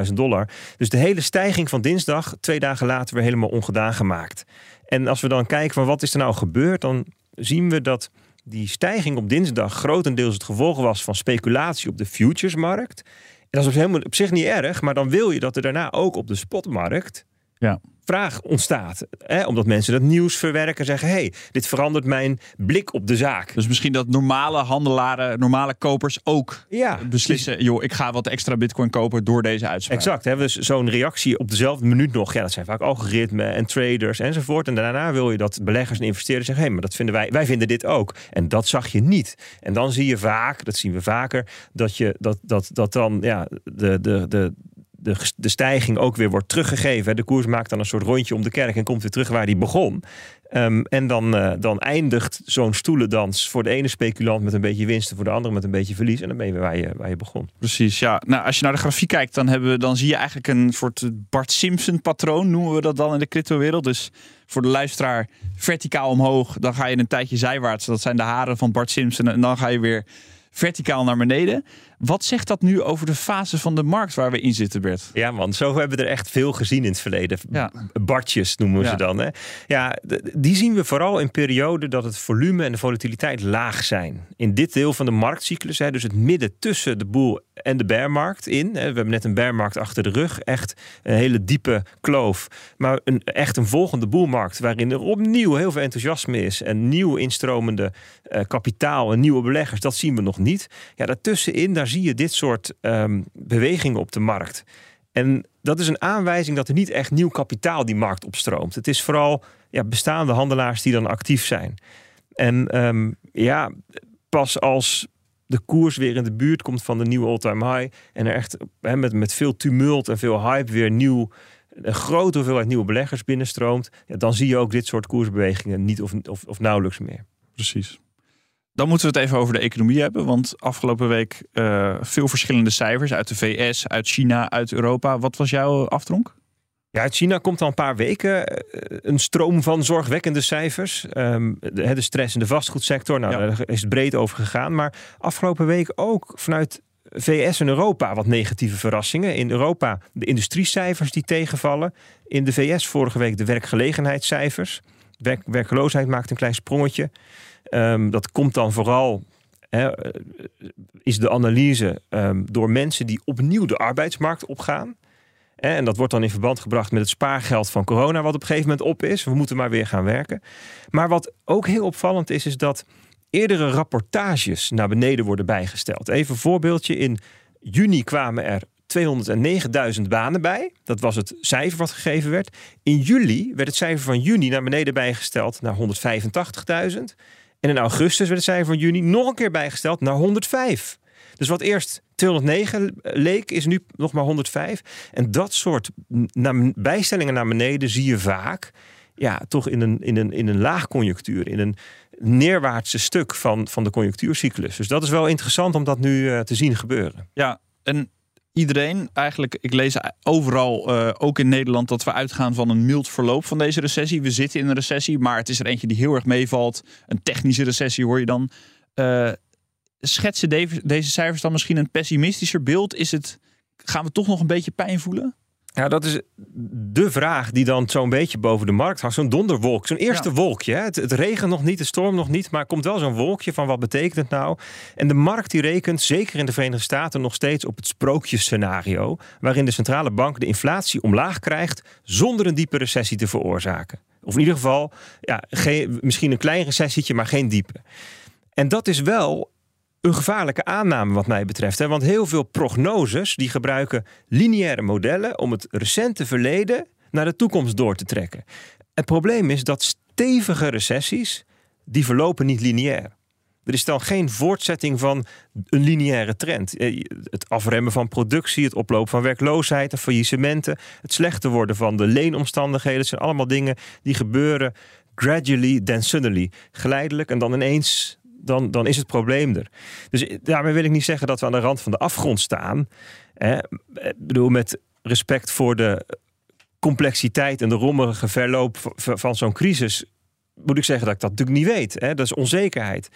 26.000 0.06 0.12
dollar. 0.12 0.48
Dus 0.76 0.88
de 0.88 0.96
hele 0.96 1.20
stijging 1.20 1.68
van 1.68 1.80
dinsdag, 1.80 2.34
twee 2.40 2.60
dagen 2.60 2.86
later, 2.86 3.14
weer 3.14 3.24
helemaal 3.24 3.48
ongedaan 3.48 3.94
gemaakt. 3.94 4.44
En 4.86 5.06
als 5.06 5.20
we 5.20 5.28
dan 5.28 5.46
kijken 5.46 5.74
van 5.74 5.86
wat 5.86 6.02
is 6.02 6.12
er 6.12 6.18
nou 6.18 6.34
gebeurd, 6.34 6.80
dan 6.80 7.06
zien 7.30 7.70
we 7.70 7.80
dat 7.80 8.10
die 8.44 8.68
stijging 8.68 9.16
op 9.16 9.28
dinsdag 9.28 9.74
grotendeels 9.74 10.34
het 10.34 10.44
gevolg 10.44 10.78
was 10.78 11.04
van 11.04 11.14
speculatie 11.14 11.90
op 11.90 11.98
de 11.98 12.06
futuresmarkt. 12.06 13.02
En 13.40 13.60
dat 13.60 13.66
is 13.66 13.74
helemaal 13.74 14.00
op 14.00 14.14
zich 14.14 14.30
niet 14.30 14.44
erg, 14.44 14.80
maar 14.80 14.94
dan 14.94 15.10
wil 15.10 15.30
je 15.30 15.40
dat 15.40 15.56
er 15.56 15.62
daarna 15.62 15.92
ook 15.92 16.16
op 16.16 16.26
de 16.26 16.34
spotmarkt 16.34 17.26
ja 17.58 17.80
vraag 18.10 18.40
ontstaat. 18.42 19.06
Hè? 19.18 19.46
Omdat 19.46 19.66
mensen 19.66 19.92
dat 19.92 20.02
nieuws 20.02 20.36
verwerken 20.36 20.84
zeggen: 20.84 21.08
hey, 21.08 21.32
dit 21.50 21.66
verandert 21.66 22.04
mijn 22.04 22.40
blik 22.56 22.94
op 22.94 23.06
de 23.06 23.16
zaak. 23.16 23.54
Dus 23.54 23.68
misschien 23.68 23.92
dat 23.92 24.08
normale 24.08 24.58
handelaren, 24.58 25.38
normale 25.38 25.74
kopers 25.74 26.18
ook 26.24 26.66
ja, 26.68 26.98
beslissen: 27.08 27.62
joh, 27.62 27.82
ik 27.82 27.92
ga 27.92 28.12
wat 28.12 28.26
extra 28.26 28.56
Bitcoin 28.56 28.90
kopen 28.90 29.24
door 29.24 29.42
deze 29.42 29.68
uitspraak. 29.68 29.98
Exact. 29.98 30.24
Hè? 30.24 30.36
Dus 30.36 30.56
zo'n 30.56 30.90
reactie 30.90 31.38
op 31.38 31.50
dezelfde 31.50 31.86
minuut 31.86 32.12
nog. 32.12 32.32
Ja, 32.32 32.40
dat 32.40 32.52
zijn 32.52 32.64
vaak 32.64 32.80
algoritmen 32.80 33.54
en 33.54 33.66
traders 33.66 34.18
enzovoort. 34.18 34.68
En 34.68 34.74
daarna 34.74 35.12
wil 35.12 35.30
je 35.30 35.36
dat 35.36 35.58
beleggers 35.62 35.98
en 35.98 36.04
investeerders 36.04 36.46
zeggen: 36.46 36.64
hé, 36.64 36.70
hey, 36.70 36.80
maar 36.80 36.88
dat 36.88 36.96
vinden 36.96 37.14
wij, 37.14 37.30
wij 37.30 37.46
vinden 37.46 37.68
dit 37.68 37.86
ook. 37.86 38.14
En 38.30 38.48
dat 38.48 38.68
zag 38.68 38.86
je 38.86 39.02
niet. 39.02 39.34
En 39.60 39.72
dan 39.72 39.92
zie 39.92 40.06
je 40.06 40.18
vaak, 40.18 40.64
dat 40.64 40.76
zien 40.76 40.92
we 40.92 41.02
vaker, 41.02 41.46
dat 41.72 41.96
je 41.96 42.14
dat, 42.18 42.38
dat, 42.42 42.70
dat 42.72 42.92
dan 42.92 43.18
ja, 43.20 43.48
de, 43.64 44.00
de, 44.00 44.28
de, 44.28 44.52
de, 45.02 45.16
de 45.36 45.48
stijging 45.48 45.98
ook 45.98 46.16
weer 46.16 46.30
wordt 46.30 46.48
teruggegeven. 46.48 47.16
De 47.16 47.24
koers 47.24 47.46
maakt 47.46 47.70
dan 47.70 47.78
een 47.78 47.84
soort 47.84 48.02
rondje 48.02 48.34
om 48.34 48.42
de 48.42 48.50
kerk 48.50 48.76
en 48.76 48.84
komt 48.84 49.02
weer 49.02 49.10
terug 49.10 49.28
waar 49.28 49.46
die 49.46 49.56
begon. 49.56 50.02
Um, 50.52 50.84
en 50.84 51.06
dan, 51.06 51.36
uh, 51.36 51.52
dan 51.58 51.78
eindigt 51.78 52.40
zo'n 52.44 52.74
stoelendans 52.74 53.48
voor 53.48 53.62
de 53.62 53.70
ene 53.70 53.88
speculant 53.88 54.42
met 54.42 54.52
een 54.52 54.60
beetje 54.60 54.86
winst, 54.86 55.12
voor 55.14 55.24
de 55.24 55.30
andere 55.30 55.54
met 55.54 55.64
een 55.64 55.70
beetje 55.70 55.94
verlies. 55.94 56.20
En 56.20 56.28
dan 56.28 56.36
ben 56.36 56.46
je 56.46 56.52
weer 56.52 56.62
waar 56.62 56.76
je, 56.76 56.90
waar 56.96 57.08
je 57.08 57.16
begon. 57.16 57.48
Precies, 57.58 57.98
ja. 57.98 58.22
Nou, 58.26 58.44
als 58.44 58.56
je 58.56 58.62
naar 58.62 58.72
de 58.72 58.78
grafiek 58.78 59.08
kijkt, 59.08 59.34
dan, 59.34 59.48
hebben 59.48 59.70
we, 59.70 59.78
dan 59.78 59.96
zie 59.96 60.08
je 60.08 60.14
eigenlijk 60.14 60.48
een 60.48 60.72
soort 60.72 61.10
Bart 61.12 61.52
Simpson 61.52 62.00
patroon, 62.00 62.50
noemen 62.50 62.74
we 62.74 62.80
dat 62.80 62.96
dan 62.96 63.12
in 63.12 63.18
de 63.18 63.28
crypto-wereld. 63.28 63.84
Dus 63.84 64.10
voor 64.46 64.62
de 64.62 64.68
luisteraar 64.68 65.28
verticaal 65.56 66.10
omhoog, 66.10 66.58
dan 66.58 66.74
ga 66.74 66.86
je 66.86 66.98
een 66.98 67.06
tijdje 67.06 67.36
zijwaarts. 67.36 67.86
Dat 67.86 68.00
zijn 68.00 68.16
de 68.16 68.22
haren 68.22 68.56
van 68.56 68.72
Bart 68.72 68.90
Simpson. 68.90 69.28
En 69.28 69.40
dan 69.40 69.58
ga 69.58 69.68
je 69.68 69.80
weer 69.80 70.04
verticaal 70.50 71.04
naar 71.04 71.16
beneden. 71.16 71.64
Wat 72.00 72.24
zegt 72.24 72.46
dat 72.46 72.62
nu 72.62 72.82
over 72.82 73.06
de 73.06 73.14
fase 73.14 73.58
van 73.58 73.74
de 73.74 73.82
markt 73.82 74.14
waar 74.14 74.30
we 74.30 74.40
in 74.40 74.54
zitten, 74.54 74.80
Bert? 74.80 75.10
Ja, 75.14 75.30
man, 75.30 75.52
zo 75.52 75.78
hebben 75.78 75.98
we 75.98 76.04
er 76.04 76.10
echt 76.10 76.30
veel 76.30 76.52
gezien 76.52 76.84
in 76.84 76.90
het 76.90 77.00
verleden. 77.00 77.38
Ja. 77.50 77.72
Bartjes 77.92 78.56
noemen 78.56 78.80
we 78.80 78.88
ze 78.88 78.96
dan. 78.96 79.18
Hè? 79.18 79.28
Ja, 79.66 79.96
die 80.34 80.56
zien 80.56 80.74
we 80.74 80.84
vooral 80.84 81.18
in 81.18 81.30
perioden 81.30 81.90
dat 81.90 82.04
het 82.04 82.18
volume 82.18 82.64
en 82.64 82.72
de 82.72 82.78
volatiliteit 82.78 83.42
laag 83.42 83.84
zijn. 83.84 84.26
In 84.36 84.54
dit 84.54 84.72
deel 84.72 84.92
van 84.92 85.06
de 85.06 85.12
marktcyclus, 85.12 85.78
hè, 85.78 85.90
dus 85.90 86.02
het 86.02 86.14
midden 86.14 86.52
tussen 86.58 86.98
de 86.98 87.06
boel 87.06 87.40
en 87.54 87.76
de 87.76 87.84
bearmarkt 87.84 88.46
in. 88.46 88.66
Hè. 88.66 88.72
We 88.72 88.78
hebben 88.80 89.08
net 89.08 89.24
een 89.24 89.34
bearmarkt 89.34 89.76
achter 89.76 90.02
de 90.02 90.10
rug, 90.10 90.38
echt 90.38 90.74
een 91.02 91.14
hele 91.14 91.44
diepe 91.44 91.84
kloof. 92.00 92.48
Maar 92.76 93.00
een, 93.04 93.22
echt 93.24 93.56
een 93.56 93.66
volgende 93.66 94.06
boelmarkt 94.06 94.58
waarin 94.58 94.90
er 94.90 95.00
opnieuw 95.00 95.54
heel 95.54 95.72
veel 95.72 95.82
enthousiasme 95.82 96.42
is 96.42 96.62
en 96.62 96.88
nieuw 96.88 97.16
instromende 97.16 97.92
uh, 98.30 98.40
kapitaal 98.46 99.12
en 99.12 99.20
nieuwe 99.20 99.42
beleggers, 99.42 99.80
dat 99.80 99.94
zien 99.94 100.16
we 100.16 100.22
nog 100.22 100.38
niet. 100.38 100.66
Ja, 100.94 101.06
daartussenin, 101.06 101.74
daar 101.74 101.88
zie 101.90 102.02
je 102.02 102.14
dit 102.14 102.32
soort 102.32 102.72
um, 102.80 103.24
bewegingen 103.32 104.00
op 104.00 104.12
de 104.12 104.20
markt. 104.20 104.64
En 105.12 105.46
dat 105.62 105.80
is 105.80 105.88
een 105.88 106.00
aanwijzing 106.00 106.56
dat 106.56 106.68
er 106.68 106.74
niet 106.74 106.90
echt 106.90 107.10
nieuw 107.10 107.28
kapitaal 107.28 107.84
die 107.84 107.94
markt 107.94 108.24
opstroomt. 108.24 108.74
Het 108.74 108.88
is 108.88 109.02
vooral 109.02 109.44
ja, 109.70 109.84
bestaande 109.84 110.32
handelaars 110.32 110.82
die 110.82 110.92
dan 110.92 111.06
actief 111.06 111.44
zijn. 111.44 111.74
En 112.32 112.84
um, 112.84 113.16
ja, 113.32 113.72
pas 114.28 114.60
als 114.60 115.06
de 115.46 115.60
koers 115.60 115.96
weer 115.96 116.16
in 116.16 116.24
de 116.24 116.32
buurt 116.32 116.62
komt 116.62 116.82
van 116.82 116.98
de 116.98 117.04
nieuwe 117.04 117.26
all-time 117.26 117.76
high. 117.76 117.94
En 118.12 118.26
er 118.26 118.34
echt 118.34 118.56
he, 118.80 118.96
met, 118.96 119.12
met 119.12 119.32
veel 119.32 119.56
tumult 119.56 120.08
en 120.08 120.18
veel 120.18 120.50
hype 120.50 120.72
weer 120.72 120.90
nieuw, 120.90 121.30
een 121.70 121.94
grote 121.94 122.38
hoeveelheid 122.38 122.66
nieuwe 122.66 122.84
beleggers 122.84 123.24
binnenstroomt. 123.24 123.90
Ja, 124.06 124.16
dan 124.16 124.34
zie 124.34 124.48
je 124.48 124.56
ook 124.56 124.70
dit 124.70 124.86
soort 124.86 125.06
koersbewegingen 125.06 125.84
niet 125.84 126.02
of, 126.02 126.14
of, 126.28 126.44
of 126.44 126.60
nauwelijks 126.60 126.98
meer. 126.98 127.24
Precies. 127.54 128.00
Dan 128.80 128.88
moeten 128.88 129.12
we 129.12 129.18
het 129.18 129.26
even 129.26 129.38
over 129.38 129.54
de 129.54 129.60
economie 129.60 130.00
hebben. 130.00 130.24
Want 130.24 130.54
afgelopen 130.58 131.08
week 131.08 131.42
uh, 131.52 131.96
veel 132.00 132.28
verschillende 132.28 132.70
cijfers 132.70 133.12
uit 133.12 133.28
de 133.28 133.34
VS, 133.34 133.88
uit 133.88 134.08
China, 134.08 134.50
uit 134.50 134.72
Europa. 134.72 135.18
Wat 135.18 135.36
was 135.36 135.50
jouw 135.50 135.86
aftronk? 135.88 136.34
Ja, 136.90 137.00
uit 137.00 137.14
China 137.14 137.38
komt 137.38 137.60
al 137.60 137.66
een 137.66 137.74
paar 137.74 137.96
weken 137.96 138.46
eh, 138.46 138.98
een 139.02 139.18
stroom 139.18 139.62
van 139.62 139.84
zorgwekkende 139.84 140.40
cijfers. 140.40 141.06
Um, 141.12 141.56
de, 141.60 141.94
de, 141.94 142.00
stress 142.00 142.34
in 142.34 142.40
de 142.40 142.46
vastgoedsector, 142.46 143.20
nou, 143.20 143.32
ja. 143.32 143.38
daar 143.38 143.60
is 143.64 143.80
het 143.80 143.88
breed 143.88 144.14
over 144.14 144.36
gegaan. 144.36 144.74
Maar 144.74 144.94
afgelopen 145.18 145.66
week 145.66 145.92
ook 145.94 146.32
vanuit 146.34 146.82
VS 147.04 147.60
en 147.60 147.68
Europa 147.68 148.14
wat 148.14 148.26
negatieve 148.26 148.76
verrassingen. 148.76 149.34
In 149.34 149.50
Europa 149.50 149.98
de 150.12 150.26
industriecijfers 150.26 151.10
die 151.10 151.22
tegenvallen. 151.22 151.94
In 152.26 152.44
de 152.44 152.52
VS 152.52 152.86
vorige 152.86 153.18
week 153.18 153.36
de 153.36 153.44
werkgelegenheidscijfers. 153.44 154.80
Werk, 155.18 155.42
werkloosheid 155.44 156.06
maakt 156.06 156.30
een 156.30 156.36
klein 156.36 156.54
sprongetje. 156.54 157.10
Um, 157.70 158.10
dat 158.10 158.32
komt 158.32 158.54
dan 158.54 158.72
vooral 158.72 159.22
He, 159.70 159.90
is 161.02 161.18
de 161.18 161.30
analyse 161.30 162.02
um, 162.08 162.44
door 162.52 162.70
mensen 162.70 163.06
die 163.06 163.20
opnieuw 163.24 163.64
de 163.64 163.76
arbeidsmarkt 163.76 164.46
opgaan. 164.46 164.96
En 165.56 165.84
dat 165.84 165.96
wordt 165.96 166.12
dan 166.12 166.22
in 166.22 166.30
verband 166.30 166.60
gebracht 166.60 166.90
met 166.90 167.00
het 167.00 167.10
spaargeld 167.10 167.70
van 167.70 167.84
corona, 167.84 168.22
wat 168.22 168.34
op 168.34 168.40
een 168.40 168.46
gegeven 168.46 168.68
moment 168.68 168.88
op 168.88 169.02
is. 169.02 169.24
We 169.24 169.34
moeten 169.34 169.56
maar 169.56 169.70
weer 169.70 169.86
gaan 169.86 170.04
werken. 170.04 170.42
Maar 170.90 171.08
wat 171.08 171.32
ook 171.44 171.66
heel 171.66 171.84
opvallend 171.84 172.30
is, 172.30 172.46
is 172.46 172.56
dat 172.56 172.84
eerdere 173.30 173.70
rapportages 173.70 174.70
naar 174.70 174.88
beneden 174.88 175.24
worden 175.24 175.46
bijgesteld. 175.46 176.08
Even 176.08 176.34
een 176.34 176.40
voorbeeldje. 176.40 176.96
In 176.96 177.18
juni 177.60 178.04
kwamen 178.04 178.44
er 178.44 178.62
209.000 179.96 180.02
banen 180.08 180.40
bij. 180.40 180.72
Dat 180.84 181.00
was 181.00 181.16
het 181.16 181.34
cijfer 181.40 181.78
wat 181.78 181.90
gegeven 181.90 182.30
werd. 182.30 182.56
In 182.82 182.98
juli 182.98 183.52
werd 183.54 183.68
het 183.68 183.76
cijfer 183.76 184.04
van 184.04 184.20
juni 184.20 184.48
naar 184.48 184.62
beneden 184.62 184.94
bijgesteld 184.94 185.60
naar 185.60 185.76
185.000. 185.76 187.02
En 187.60 187.70
in 187.70 187.78
augustus 187.78 188.28
werd 188.28 188.30
het 188.30 188.42
cijfer 188.42 188.66
van 188.66 188.78
juni 188.78 189.00
nog 189.00 189.28
een 189.28 189.34
keer 189.34 189.50
bijgesteld 189.50 190.00
naar 190.00 190.14
105. 190.14 190.98
Dus 191.34 191.48
wat 191.48 191.60
eerst 191.60 192.02
209 192.14 192.94
leek, 193.02 193.50
is 193.50 193.66
nu 193.66 193.84
nog 193.96 194.12
maar 194.12 194.24
105. 194.24 194.80
En 195.12 195.30
dat 195.30 195.52
soort 195.52 195.90
bijstellingen 196.74 197.34
naar 197.34 197.46
beneden 197.48 197.88
zie 197.88 198.04
je 198.04 198.18
vaak 198.18 198.70
ja, 199.14 199.42
toch 199.48 199.68
in 199.68 199.80
een, 199.80 199.98
in 200.00 200.16
een, 200.16 200.32
in 200.32 200.48
een 200.48 200.60
laagconjunctuur, 200.60 201.48
in 201.48 201.58
een 201.58 201.76
neerwaartse 202.18 202.98
stuk 202.98 203.34
van, 203.34 203.68
van 203.68 203.84
de 203.84 203.90
conjunctuurcyclus. 203.90 204.76
Dus 204.76 204.88
dat 204.88 205.02
is 205.02 205.08
wel 205.08 205.26
interessant 205.26 205.74
om 205.74 205.84
dat 205.84 205.98
nu 205.98 206.30
eh, 206.30 206.40
te 206.40 206.54
zien 206.54 206.76
gebeuren. 206.76 207.28
Ja, 207.32 207.60
en 207.82 208.10
iedereen 208.52 209.10
eigenlijk, 209.12 209.58
ik 209.60 209.72
lees 209.72 209.96
overal, 210.22 210.90
uh, 210.90 211.10
ook 211.18 211.38
in 211.38 211.48
Nederland, 211.48 211.88
dat 211.88 212.04
we 212.04 212.12
uitgaan 212.12 212.54
van 212.54 212.68
een 212.68 212.86
mild 212.86 213.08
verloop 213.08 213.44
van 213.44 213.58
deze 213.58 213.80
recessie. 213.80 214.22
We 214.22 214.30
zitten 214.30 214.60
in 214.60 214.66
een 214.66 214.74
recessie, 214.74 215.18
maar 215.18 215.36
het 215.36 215.48
is 215.48 215.60
er 215.60 215.66
eentje 215.66 215.86
die 215.86 215.96
heel 215.96 216.14
erg 216.14 216.24
meevalt. 216.24 216.82
Een 217.06 217.22
technische 217.22 217.64
recessie 217.64 218.04
hoor 218.04 218.20
je 218.20 218.26
dan. 218.26 218.50
Uh, 218.94 219.32
schetsen 220.00 220.48
deze 220.84 221.10
cijfers 221.10 221.40
dan 221.40 221.52
misschien 221.52 221.76
een 221.76 221.90
pessimistischer 221.90 222.62
beeld? 222.62 222.94
Is 222.94 223.10
het, 223.10 223.38
gaan 223.76 224.04
we 224.04 224.12
toch 224.12 224.26
nog 224.26 224.40
een 224.40 224.46
beetje 224.46 224.70
pijn 224.70 225.00
voelen? 225.00 225.34
Ja, 225.72 225.88
dat 225.88 226.04
is 226.04 226.20
de 226.72 227.10
vraag 227.10 227.50
die 227.50 227.64
dan 227.64 227.88
zo'n 227.88 228.08
beetje 228.08 228.38
boven 228.38 228.66
de 228.66 228.72
markt 228.72 229.00
hangt. 229.00 229.16
Zo'n 229.16 229.28
donderwolk, 229.28 229.86
zo'n 229.86 229.96
eerste 229.96 230.32
wolkje. 230.32 230.74
Het, 230.74 230.96
het 230.96 231.12
regent 231.12 231.50
nog 231.50 231.62
niet, 231.62 231.78
de 231.78 231.84
storm 231.84 232.14
nog 232.14 232.28
niet, 232.28 232.50
maar 232.50 232.60
er 232.60 232.66
komt 232.66 232.84
wel 232.84 232.98
zo'n 232.98 233.14
wolkje 233.14 233.52
van 233.52 233.66
wat 233.66 233.78
betekent 233.78 234.16
het 234.16 234.28
nou? 234.28 234.58
En 234.94 235.08
de 235.08 235.14
markt 235.14 235.50
die 235.50 235.60
rekent, 235.60 236.00
zeker 236.00 236.38
in 236.38 236.46
de 236.46 236.52
Verenigde 236.52 236.82
Staten, 236.82 237.20
nog 237.20 237.34
steeds 237.34 237.64
op 237.64 237.76
het 237.76 237.86
sprookjesscenario. 237.86 239.16
Waarin 239.40 239.64
de 239.64 239.70
centrale 239.70 240.10
bank 240.10 240.40
de 240.40 240.46
inflatie 240.46 241.02
omlaag 241.02 241.38
krijgt 241.38 241.82
zonder 242.02 242.46
een 242.46 242.54
diepe 242.54 242.78
recessie 242.78 243.16
te 243.16 243.26
veroorzaken. 243.26 243.98
Of 244.22 244.34
in 244.34 244.40
ieder 244.40 244.54
geval, 244.54 244.92
ja, 245.20 245.42
geen, 245.48 245.98
misschien 246.00 246.30
een 246.32 246.38
klein 246.38 246.64
recessietje, 246.64 247.14
maar 247.14 247.26
geen 247.26 247.48
diepe. 247.48 247.80
En 248.54 248.68
dat 248.68 248.88
is 248.88 249.00
wel 249.00 249.49
een 250.00 250.14
gevaarlijke 250.14 250.64
aanname 250.64 251.14
wat 251.14 251.26
mij 251.26 251.44
betreft. 251.44 251.78
Hè? 251.78 251.88
Want 251.88 252.02
heel 252.02 252.26
veel 252.26 252.42
prognoses 252.42 253.34
die 253.36 253.48
gebruiken 253.48 254.04
lineaire 254.28 254.82
modellen 254.82 255.38
om 255.38 255.50
het 255.50 255.66
recente 255.70 256.26
verleden 256.26 256.86
naar 257.10 257.24
de 257.24 257.36
toekomst 257.36 257.76
door 257.76 257.94
te 257.94 258.04
trekken. 258.04 258.44
Het 258.94 259.04
probleem 259.04 259.50
is 259.50 259.64
dat 259.64 259.82
stevige 259.82 260.68
recessies, 260.68 261.44
die 261.84 262.04
verlopen 262.04 262.46
niet 262.46 262.60
lineair. 262.60 263.18
Er 263.64 263.74
is 263.74 263.84
dan 263.84 264.00
geen 264.00 264.30
voortzetting 264.30 265.00
van 265.00 265.24
een 265.68 265.82
lineaire 265.82 266.36
trend. 266.36 266.76
Eh, 266.76 267.02
het 267.24 267.48
afremmen 267.48 267.92
van 267.92 268.08
productie, 268.08 268.64
het 268.64 268.74
oplopen 268.74 269.10
van 269.10 269.22
werkloosheid 269.22 269.92
en 269.92 269.98
faillissementen, 269.98 270.78
het 271.00 271.12
slechter 271.12 271.50
worden 271.50 271.76
van 271.76 271.96
de 271.96 272.06
leenomstandigheden, 272.06 272.98
het 272.98 273.08
zijn 273.08 273.20
allemaal 273.20 273.46
dingen 273.46 273.76
die 274.02 274.14
gebeuren 274.14 274.72
gradually, 275.14 275.80
then 275.80 276.02
suddenly. 276.02 276.50
Geleidelijk 276.72 277.30
en 277.30 277.38
dan 277.38 277.52
ineens 277.52 278.18
dan, 278.42 278.70
dan 278.70 278.86
is 278.86 278.96
het 278.96 279.06
probleem 279.06 279.56
er. 279.56 279.70
Dus 280.10 280.26
daarmee 280.42 280.72
wil 280.72 280.84
ik 280.84 280.90
niet 280.90 281.04
zeggen 281.04 281.26
dat 281.26 281.40
we 281.40 281.46
aan 281.46 281.52
de 281.52 281.58
rand 281.58 281.80
van 281.80 281.92
de 281.92 281.98
afgrond 281.98 282.40
staan. 282.40 282.88
Hè. 283.34 283.58
Ik 283.94 284.14
bedoel, 284.18 284.48
met 284.48 284.78
respect 285.02 285.50
voor 285.50 285.76
de 285.76 286.18
complexiteit 286.78 287.62
en 287.62 287.68
de 287.68 287.74
rommelige 287.74 288.28
verloop 288.28 288.76
van 288.96 289.34
zo'n 289.34 289.52
crisis, 289.52 290.04
moet 290.54 290.78
ik 290.78 290.84
zeggen 290.84 291.06
dat 291.06 291.14
ik 291.14 291.20
dat 291.20 291.30
natuurlijk 291.30 291.58
niet 291.58 291.76
weet. 291.76 291.96
Hè. 291.98 292.14
Dat 292.14 292.26
is 292.26 292.34
onzekerheid. 292.34 293.08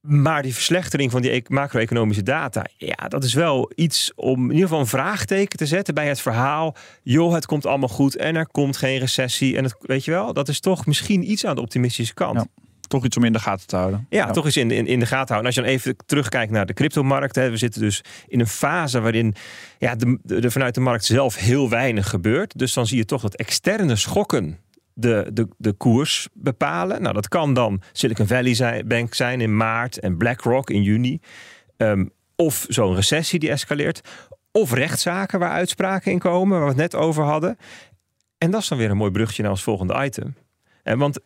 Maar 0.00 0.42
die 0.42 0.54
verslechtering 0.54 1.10
van 1.10 1.22
die 1.22 1.34
e-, 1.34 1.42
macro-economische 1.46 2.22
data, 2.22 2.66
ja, 2.76 3.08
dat 3.08 3.24
is 3.24 3.34
wel 3.34 3.70
iets 3.74 4.12
om 4.14 4.42
in 4.44 4.50
ieder 4.50 4.62
geval 4.62 4.80
een 4.80 4.86
vraagteken 4.86 5.58
te 5.58 5.66
zetten 5.66 5.94
bij 5.94 6.08
het 6.08 6.20
verhaal. 6.20 6.76
Joh, 7.02 7.34
het 7.34 7.46
komt 7.46 7.66
allemaal 7.66 7.88
goed 7.88 8.16
en 8.16 8.36
er 8.36 8.46
komt 8.46 8.76
geen 8.76 8.98
recessie. 8.98 9.56
En 9.56 9.64
het, 9.64 9.76
weet 9.80 10.04
je 10.04 10.10
wel, 10.10 10.32
dat 10.32 10.48
is 10.48 10.60
toch 10.60 10.86
misschien 10.86 11.30
iets 11.30 11.46
aan 11.46 11.54
de 11.54 11.62
optimistische 11.62 12.14
kant. 12.14 12.38
Ja 12.38 12.61
toch 12.92 13.04
iets 13.04 13.16
om 13.16 13.24
in 13.24 13.32
de 13.32 13.38
gaten 13.38 13.66
te 13.66 13.76
houden. 13.76 14.06
Ja, 14.08 14.30
toch 14.30 14.44
eens 14.44 14.56
in, 14.56 14.70
in, 14.70 14.86
in 14.86 14.98
de 14.98 15.06
gaten 15.06 15.34
houden. 15.34 15.46
als 15.46 15.54
je 15.54 15.60
dan 15.60 15.70
even 15.70 15.96
terugkijkt 16.06 16.52
naar 16.52 16.66
de 16.66 16.72
cryptomarkt. 16.72 17.36
Hè, 17.36 17.50
we 17.50 17.56
zitten 17.56 17.80
dus 17.80 18.04
in 18.26 18.40
een 18.40 18.46
fase 18.46 19.00
waarin 19.00 19.34
ja, 19.78 19.94
de, 19.94 20.18
de, 20.22 20.50
vanuit 20.50 20.74
de 20.74 20.80
markt 20.80 21.04
zelf 21.04 21.36
heel 21.36 21.68
weinig 21.68 22.08
gebeurt. 22.08 22.58
Dus 22.58 22.72
dan 22.72 22.86
zie 22.86 22.96
je 22.96 23.04
toch 23.04 23.22
dat 23.22 23.34
externe 23.34 23.96
schokken 23.96 24.58
de, 24.94 25.30
de, 25.32 25.48
de 25.56 25.72
koers 25.72 26.28
bepalen. 26.32 27.02
Nou, 27.02 27.14
dat 27.14 27.28
kan 27.28 27.54
dan 27.54 27.82
Silicon 27.92 28.26
Valley 28.26 28.54
zijn, 28.54 28.88
Bank 28.88 29.14
zijn 29.14 29.40
in 29.40 29.56
maart 29.56 29.98
en 29.98 30.16
BlackRock 30.16 30.70
in 30.70 30.82
juni. 30.82 31.20
Um, 31.76 32.10
of 32.36 32.66
zo'n 32.68 32.94
recessie 32.94 33.38
die 33.38 33.50
escaleert. 33.50 34.00
Of 34.52 34.72
rechtszaken 34.72 35.38
waar 35.38 35.50
uitspraken 35.50 36.12
in 36.12 36.18
komen, 36.18 36.56
waar 36.56 36.66
we 36.66 36.80
het 36.82 36.92
net 36.92 36.94
over 36.94 37.24
hadden. 37.24 37.56
En 38.38 38.50
dat 38.50 38.60
is 38.60 38.68
dan 38.68 38.78
weer 38.78 38.90
een 38.90 38.96
mooi 38.96 39.10
brugje 39.10 39.42
naar 39.42 39.50
ons 39.50 39.62
volgende 39.62 40.04
item. 40.04 40.34
En 40.82 40.98
want 40.98 41.20